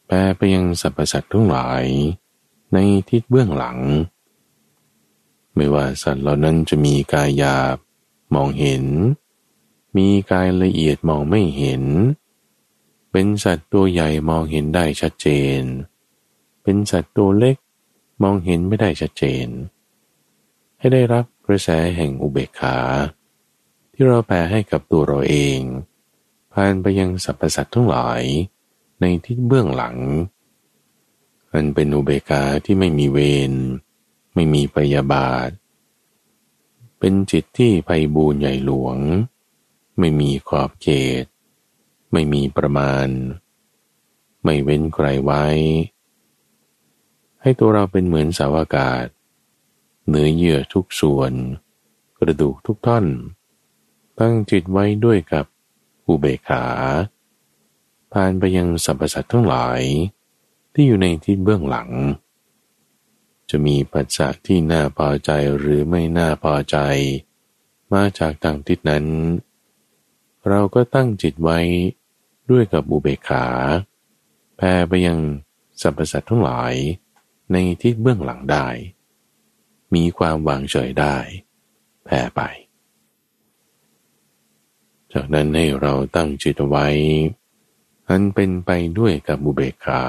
[0.07, 1.85] แปลไปยังสรรพสัตว์ทั้งหลาย
[2.73, 2.77] ใน
[3.09, 3.79] ทิศเบื้องหลัง
[5.55, 7.77] ไม่ว่าสัตว์เหล่านั้นจะมีกายหยาบ
[8.33, 8.85] มองเห็น
[9.97, 11.83] มีกายละเอียดมองไม่เห็น
[13.11, 15.27] เป็นสัตว์ตัวใหญ่มองเห็นได้ชัดเจ
[15.59, 15.61] น
[16.63, 17.57] เป็นสัตว์ตัวเล็ก
[18.23, 19.47] มองเห็นไม่ได้ชัดเจน
[20.77, 22.77] ให้ได้รับกระแสแห่งอุเบกขา
[23.93, 25.59] ที่เราแผ่ให้กับตัวเราเอง
[26.53, 28.23] ผ่านไปยังสรรพสัตว์ทั้งหลาย
[28.99, 29.97] ในที่เบื้องหลัง
[31.53, 33.19] มันเป็นอุเบกขาที่ไม่มีเว
[33.51, 33.53] ร
[34.33, 35.49] ไม่มีปยาบาท
[36.99, 38.97] เป็นจิตที่ไพบูรใหญ่หลวง
[39.99, 40.87] ไม่มีขอบเข
[41.23, 41.25] ต
[42.11, 43.07] ไม่มีประมาณ
[44.43, 45.45] ไม่เว้นใครไว้
[47.41, 49.05] ให้ตัวเราเป็นเหมือนสาวอากาศ
[50.07, 51.33] เนื้อเยื่อทุกส่วน
[52.19, 53.05] กระดูกทุกท่อน
[54.19, 55.45] ตั้งจิตไว้ด้วยกับ
[56.07, 56.65] อุเบกขา
[58.13, 59.81] ผ่านไปยังสรรพสัตว์ทั้งหลาย
[60.73, 61.89] ที่อยู่ในทิศเบื้องหลัง
[63.49, 66.77] จะมีปัจจัยที่น่าพอใจหรือไม่น่าพอใจ
[67.93, 69.05] มาจากทางทิศนั้น
[70.49, 71.59] เราก็ตั้งจิตไว้
[72.49, 73.45] ด้วยกับอุเบกขา
[74.57, 75.19] แผ่ไปยัง
[75.81, 76.73] สรรพสัตว์ทั้งหลาย
[77.51, 78.67] ในทิศเบื้องหลังได้
[79.93, 81.15] มีความวางเฉยได้
[82.05, 82.41] แผ่ไป
[85.11, 86.87] จากนั้นให้เราตั้งจิตไว้
[88.09, 90.03] อันเป็นไปด้วยกับบุเบกขา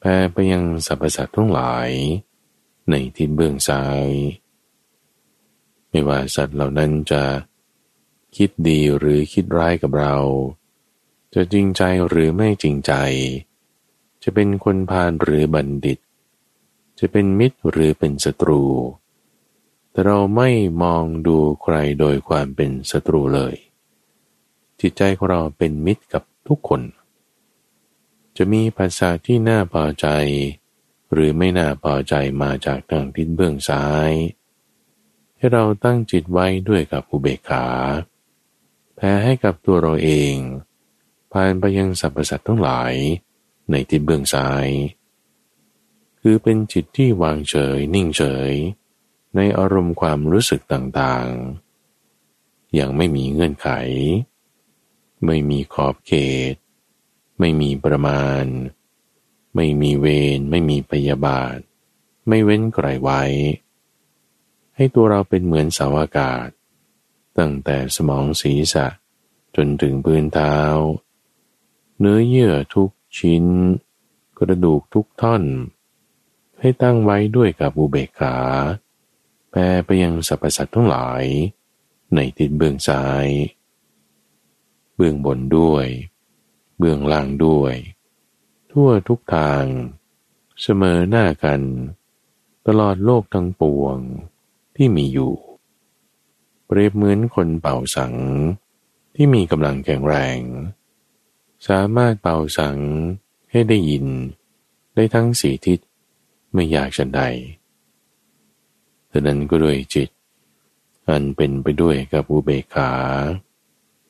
[0.00, 1.88] แผ่ไปยังสรรพสัตว์ทั้งหลาย
[2.90, 4.04] ในทิศเบื้องซ้าย
[5.88, 7.22] ไม่ว่าสัตว์เหล่านั้นจะ
[8.36, 10.16] คิดดีหรือคิดร้ายกับเรา
[11.34, 12.92] จะจริงใจหรือไม่จริงใจ
[14.22, 15.98] จะเป็นคนพาลหรือบัณฑิต
[16.98, 18.62] จะเป็นมิตรหรือเป็นศัตรู
[19.90, 20.50] แต่เราไม่
[20.82, 23.54] มองดูใครโดยความเป็นศัตรูเลย
[24.80, 26.82] จิตใจของเราเป็นมิตรกับทุกคน
[28.36, 30.06] จะมีภาษาที่น่าพอใจ
[31.12, 34.12] หรือไม่น่าพอใจมาจากทางทิศเบื้องซ้าย
[35.36, 37.66] ให้เราตั้งจิตไว้ด้วยกับอุเบกขา
[39.02, 40.34] แพ้ให้กับตัวเราเอง
[41.32, 42.94] ผ่านไปยังสรรพสัตว์ทั้งหลาย
[43.70, 44.68] ในทิศเบื้องซ้าย
[46.20, 48.52] คือเป็นจิตที่วางเฉยนิ่งเฉย
[49.36, 53.68] ในอารมณ์ความรู้สึกต่างๆ อย่างไม่มีเงื่อนไข
[55.26, 56.12] ไม่มีขอบเข
[56.52, 56.54] ต
[57.38, 58.44] ไม่มีประมาณ
[59.54, 61.58] ไม่มีเวรไม่มีพยาบาท
[62.28, 63.22] ไม่เว้นไกลไว้
[64.76, 66.48] ให้ตัวเราเป็นเหมือนสาวอากาศ
[67.38, 68.86] ตั้งแต่สมองศีรษะ
[69.56, 70.56] จนถึงพื้นเท้า
[71.98, 73.44] เนื้อเยื่อทุกชิ้น
[74.38, 75.42] กระดูกทุกท่อน
[76.60, 78.36] ให้ตั้งไว้ด้วยกับอุเบกขา
[79.50, 81.24] แปรไปยังสรรพสัตว์ทั้งหลาย
[82.14, 83.26] ในทิศเบื้องซ้าย
[84.96, 85.86] เบื้องบนด้วย
[86.78, 87.74] เบื้องล่างด้วย
[88.70, 89.64] ทั่วทุกทาง
[90.62, 91.60] เสมอหน้ากัน
[92.66, 93.96] ตลอดโลกทั้งปวง
[94.76, 95.34] ที่มีอยู่
[96.72, 98.14] เปรียบเหมือนคนเป่าสัง
[99.14, 100.38] ที่มีกำลังแข็งแรง
[101.68, 102.78] สามารถเป่าสัง
[103.50, 104.06] ให้ได้ยิน
[104.94, 105.78] ได้ทั้งสีทิศ
[106.54, 107.22] ไม่ยากฉันใด
[109.10, 110.08] ดังนั้นก็ด้วยจิต
[111.08, 112.92] อันเป็นไปด้วยกับอุเบกขา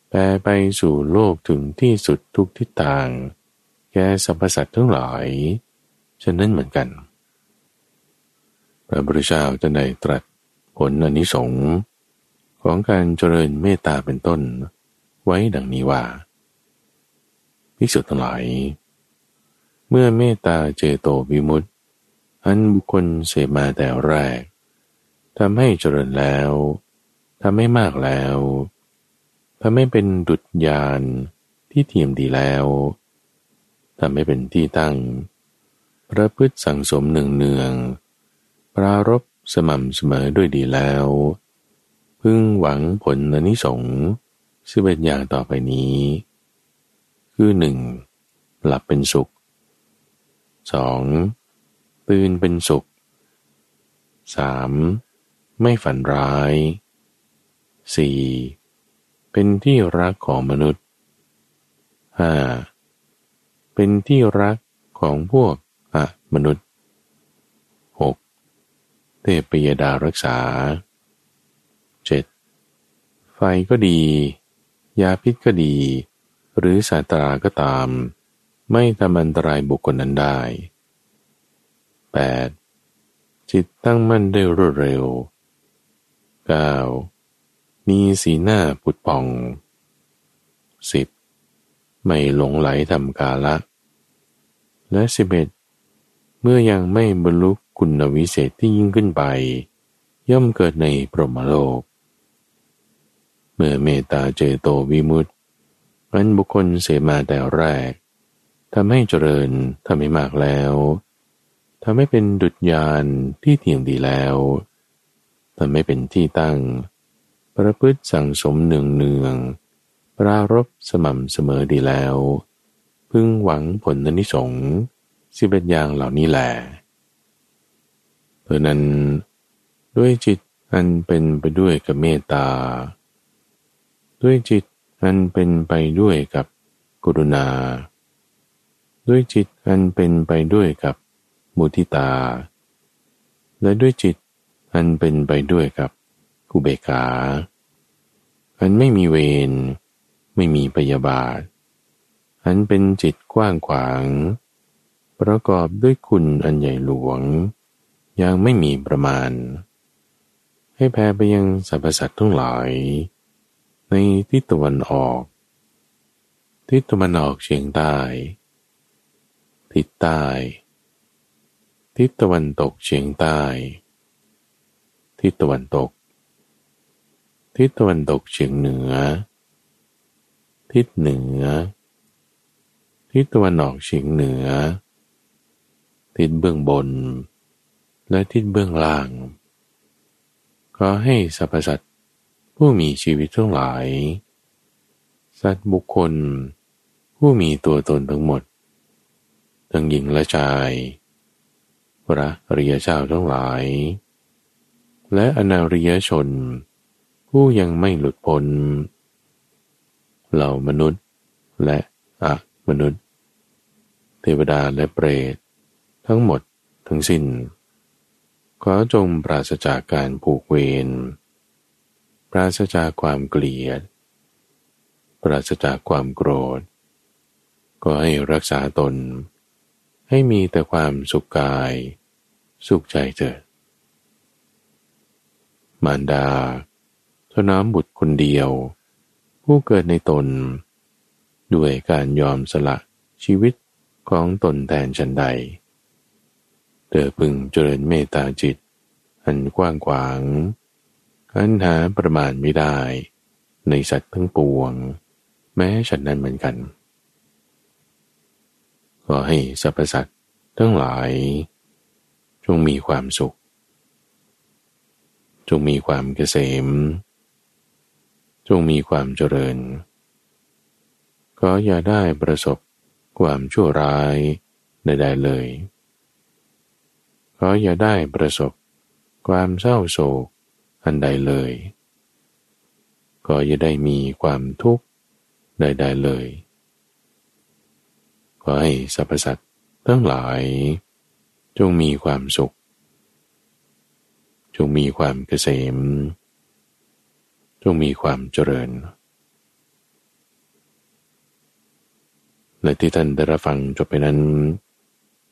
[0.09, 0.49] แผ่ไป
[0.81, 3.07] สู่โลกถึงที่สุดทุกทิศทาง
[3.93, 5.27] แก่สรรพสัตว์ทั้งหลาย
[6.23, 6.89] ฉะนั้นเหมือนกัน
[8.89, 10.23] พระพุทธเจ้าจะได้ตรัส
[10.77, 11.65] ผลอนิสงส์
[12.63, 14.41] ของการเจริญเมตตาเป็นต้น
[15.25, 16.03] ไว้ดังนี้ว่า
[17.77, 18.43] ภิกษุทั้งหลาย
[19.89, 21.69] เมื่อเมตตาเจโตวิมุตติ
[22.45, 24.41] อันบุคคลเสมาแต่แรก
[25.39, 26.51] ทำให้เจริญแล้ว
[27.43, 28.37] ทำให้มากแล้ว
[29.61, 31.03] ทำให้เป็นดุจยาน
[31.71, 32.65] ที่เทียมดีแล้ว
[34.01, 34.97] ทำให้เป็นที่ตั้ง
[36.11, 37.73] พระพฤติสังสมหนึ่งเนือง
[38.75, 41.07] ปรารบสม่ำเสมอด้วยดีแล้ว
[42.21, 43.97] พึ่งหวังผลอนิสงส์
[44.71, 45.99] สิบเอ็ดอย่างต่อไปนี้
[47.35, 47.77] คือหนึ่ง
[48.67, 49.29] หลับเป็นสุข
[50.73, 51.01] สอง
[52.09, 52.85] ตื่นเป็นสุข
[54.37, 54.73] สาม
[55.61, 56.55] ไม่ฝันร้าย
[57.95, 58.21] สี่
[59.33, 60.83] เป็นที่รักของมนุษย์
[62.21, 63.75] 5.
[63.75, 64.57] เป็นที่รัก
[65.01, 65.55] ของพวก
[65.95, 66.05] อะ
[66.35, 66.65] มนุษย์
[67.99, 69.23] 6.
[69.23, 70.37] เทพยดารักษา
[73.43, 74.01] ไฟก็ดี
[75.01, 75.77] ยาพิษก็ดี
[76.59, 77.89] หรือสาตราก็ตาม
[78.73, 80.39] ไม่ทำอันตรายบุคคลนั้นได้
[82.51, 83.51] 8.
[83.51, 85.05] จิตตั้งมั่นได้รวดเร็ว
[86.67, 87.89] 9.
[87.89, 89.25] มีสีหน้าปุดป่อง
[90.91, 91.09] สิบ
[92.05, 93.57] ไม่หลงไหลทำกาละ
[94.93, 95.49] และสิบเอ็ด
[96.41, 99.23] เมื่อยังไม่บรรลุคุณวิเศษที่ยิ่งขึ้นไป
[100.31, 101.81] ย่อมเกิดในพรหมโลก
[103.61, 105.31] มื่อเมตตาเจโตวิมุตติ
[106.13, 107.91] อันบุคคลเสมาแต่แรก
[108.75, 109.51] ทำให้เจริญ
[109.87, 110.73] ทำให้มากแล้ว
[111.83, 113.05] ทำให้เป็นดุจยาน
[113.43, 114.37] ที่เทียงดีแล้ว
[115.59, 116.59] ทำให้เป็นที่ตั้ง
[117.57, 119.35] ประพฤติสั่งสมเนืองเนือง
[120.19, 122.17] ปรารบสม่ำเสมอดีแล้ว
[123.11, 124.51] พึงหวังผลนิสง
[125.37, 126.51] สิเป็นอย่างเหล่านี้แหละ
[128.43, 128.81] เพราะนั้น
[129.97, 130.39] ด้วยจิต
[130.73, 132.47] อันเป็นไปด้วยกับเมตตา
[134.23, 134.65] ด้วยจิต
[135.03, 136.47] อันเป็นไปด้วยกับ
[137.05, 137.47] กรุณา
[139.09, 140.95] ด้วยจิตอันเป็นไปด้วยกับ
[141.57, 142.11] มุทิตา
[143.63, 144.17] และด้วยจิต
[144.75, 145.91] อันเป็นไปด้วยกับ
[146.51, 147.05] กุเบกา
[148.61, 149.17] อันไม่มีเว
[149.51, 149.53] ร
[150.37, 151.41] ไม่มีพยาบาท
[152.45, 154.05] อันเป็นจิตกว้างขวาง
[155.21, 157.21] ประกอบด้วยคุณอันใหญ่หลวง
[158.23, 159.31] ยังไม่มีประมาณ
[160.77, 162.71] ให้แผ่ไปยังสรรพสัตว์ทั้งหลาย
[163.93, 163.97] ใน
[164.31, 165.23] ทิศตะวันออก
[166.69, 167.95] ทิศตะวันออกเฉียงใต้
[169.73, 170.23] ทิศใต้
[171.97, 173.41] ทิศตะวันตกเฉียงใต้
[175.21, 175.91] ทิศตะวันตก
[177.57, 178.93] ทิศตะวันตกเฉียงเหนือ
[180.73, 181.43] ทิศเหนือ
[183.13, 184.47] ทิศตะวันออกเฉียงเหนือ
[186.17, 186.89] ทิศเบื้องบน
[188.11, 189.09] และทิศเบื้องล่าง
[190.79, 191.90] ก็ให้สรรพสัตว์
[192.63, 193.87] ผู้มีชีวิตทั้งหลาย
[195.41, 196.13] สัตว์บุคคล
[197.19, 198.43] ผู้มีตัวตนทั้งหมด
[199.73, 200.71] ทั้งหญิงและชาย
[202.07, 203.65] พระอริยเจ้าทั้งหลาย
[205.15, 206.29] และอนาริยชน
[207.29, 208.45] ผู้ยังไม่หลุดพ้น
[210.33, 211.03] เหล่ามนุษย์
[211.65, 211.79] และ
[212.25, 212.35] อะ
[212.69, 213.01] มนุษย์
[214.21, 215.35] เทวดาและเปรต
[216.07, 216.41] ทั้งหมด
[216.89, 217.23] ทั้งสิ้น
[218.63, 220.57] ขอจงปราศจากการผูกเว
[220.87, 220.89] ร
[222.31, 223.81] ปราศจากความเกลียด
[225.23, 226.61] ปราศจากความโกรธ
[227.85, 228.95] ก็ให้รักษาตน
[230.09, 231.73] ให้มีแต่ความสุขกาย
[232.67, 233.41] สุขใจเถิด
[235.85, 236.29] มารดา
[237.33, 238.49] ทน้ำบุตรคนเดียว
[239.45, 240.27] ผู้เกิดในตน
[241.55, 242.77] ด้วยการยอมสละ
[243.25, 243.55] ชีวิต
[244.11, 245.25] ของตนแทนฉันใด
[246.89, 248.57] เธอพึงเจริญเมตตาจิต
[249.25, 250.21] อันกว้างขวาง
[251.37, 252.79] อันหาประมาณไม่ได้
[253.69, 254.73] ในสัตว์ทั้งปวง
[255.57, 256.55] แม้ฉันนั้นเหมือนกัน
[259.07, 260.17] ขอให้สรรพสัตว์
[260.59, 261.11] ทั้งหลาย
[262.47, 263.37] จงมีความสุข
[265.49, 266.67] จงมีความเกษม
[268.49, 269.57] จงมีความเจริญ
[271.41, 272.59] ก็อย่าได้ประสบ
[273.19, 274.17] ความชั่วร้าย
[274.85, 275.47] ใดๆเลย
[277.41, 278.53] ก็อย่าได้ประสบ
[279.29, 280.27] ความเศร้าโศก
[280.85, 281.53] อันใดเลย
[283.27, 284.85] ก็อย่าได้มีความทุกข์
[285.61, 286.27] ใดๆเลย
[288.43, 289.49] ขอให้สรรพสัตว์
[289.87, 290.43] ทั้งหลาย
[291.59, 292.55] จงมีความสุข
[294.57, 295.77] จงมีความเกษม
[297.63, 298.71] จงมีความเจริญ
[302.63, 304.19] และที่ท่านได้รับฟังจบไปนั้น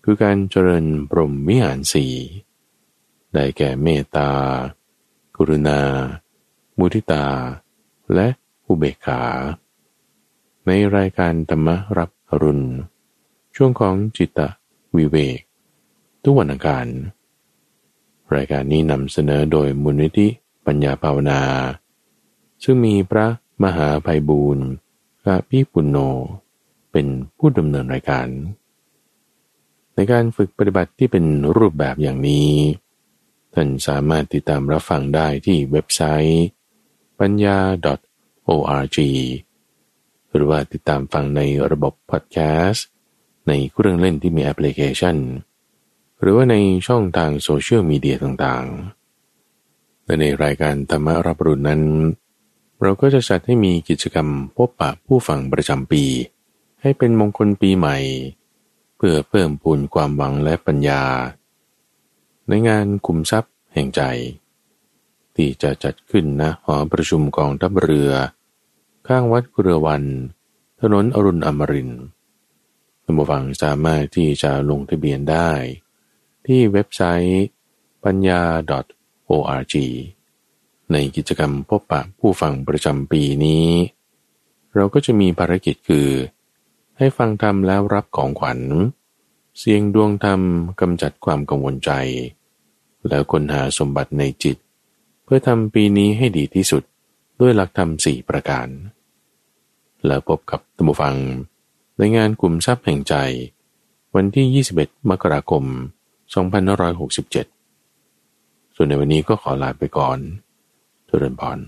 [0.04, 2.12] คือการเจริญปรมวิหารสี่
[3.32, 4.30] ได้แก่เมตตา
[5.40, 5.80] กรุณา
[6.78, 7.24] มุทิตา
[8.14, 8.28] และ
[8.66, 9.22] อุเบกขา
[10.66, 11.68] ในรายการธรรม
[11.98, 12.66] รับอรุณ
[13.56, 14.40] ช่วงของจิตต
[14.96, 15.40] วิเวก
[16.22, 16.86] ทุกวันอังคาร
[18.34, 20.28] รายการนี้นำเสนอโดยมูลนิธิ
[20.66, 21.40] ปัญญาภาวนา
[22.64, 23.26] ซึ่งมีพระ
[23.64, 24.66] มหาภัยบูรณ์
[25.24, 25.98] กะพิปุณโญ
[26.92, 27.06] เป็น
[27.38, 28.28] ผู้ดำเนินรายการ
[29.94, 31.24] ในการฝึกปฏิบัติที่เป็น
[31.56, 32.50] รูปแบบอย่างนี้
[33.54, 36.46] ท่านสามารถติดตามรับฟังได้ที่เว็บไซต์
[37.20, 37.58] ปัญญา
[38.48, 38.98] .org
[40.34, 41.40] หรือว่าติดตามฟังใน
[41.70, 42.86] ระบบพอดแคสต์
[43.48, 45.16] ในเครื่องเล่นที่มีแอปพลิเคชัน
[46.20, 51.82] หรือว่าในช่องทางโซเชียลมีเดียต่างๆ และในรายการธรรมรับรุณนั้น
[52.82, 56.04] เราก็จะจัดให้มีกิจกรรมพบปะผู้ฟังประจำปี
[56.80, 57.98] ให้เป็นมงคลปีใหม่
[58.96, 61.02] เพื่อเพิ่มพูนความหวังและปัญญา
[62.48, 64.02] ในงานคุมทรัพย์แห่งใจ
[65.36, 68.10] ที่จะจัดขึ้นนะหอประชุมกองทัพเรือ
[69.08, 70.04] ข้างวัดเรือวัน
[70.80, 72.02] ถนนอรุณอมรินทร์
[73.02, 75.50] ท่านผู้ฟังสามารถที่จะลงทะเบียนได้
[76.46, 77.44] ที่เว็บไซต์
[78.04, 78.42] ปัญญา
[79.30, 79.74] .org
[80.92, 83.66] ในกิจกรรมพบปะผู้ฟังประจำปีนี้
[84.74, 86.08] เราก็จะมีภารกิจคือ
[86.98, 88.60] ให้ฟังธรรมแล้วรับของขวัญ
[89.58, 90.40] เสียงดวงธรรม
[90.80, 91.90] กำจัดความกังวลใจ
[93.08, 94.56] แล้วค้นหาสมบัติในจิต
[95.24, 96.82] เพื่อทำปีนี้ให้ดีที่สุด
[97.40, 98.68] ด้วยหลักธรรมสี่ประการ
[100.06, 101.16] แล้วพบกับตัมบูฟัง
[101.98, 103.14] ในงานกลุ่มทรัพย์แห่งใจ
[104.14, 105.64] วันที่ 21 มกราคม
[106.18, 110.18] 2567 ส่วนในวันนี้ก็ขอลาไปก่อน
[111.08, 111.58] ทุเรนพร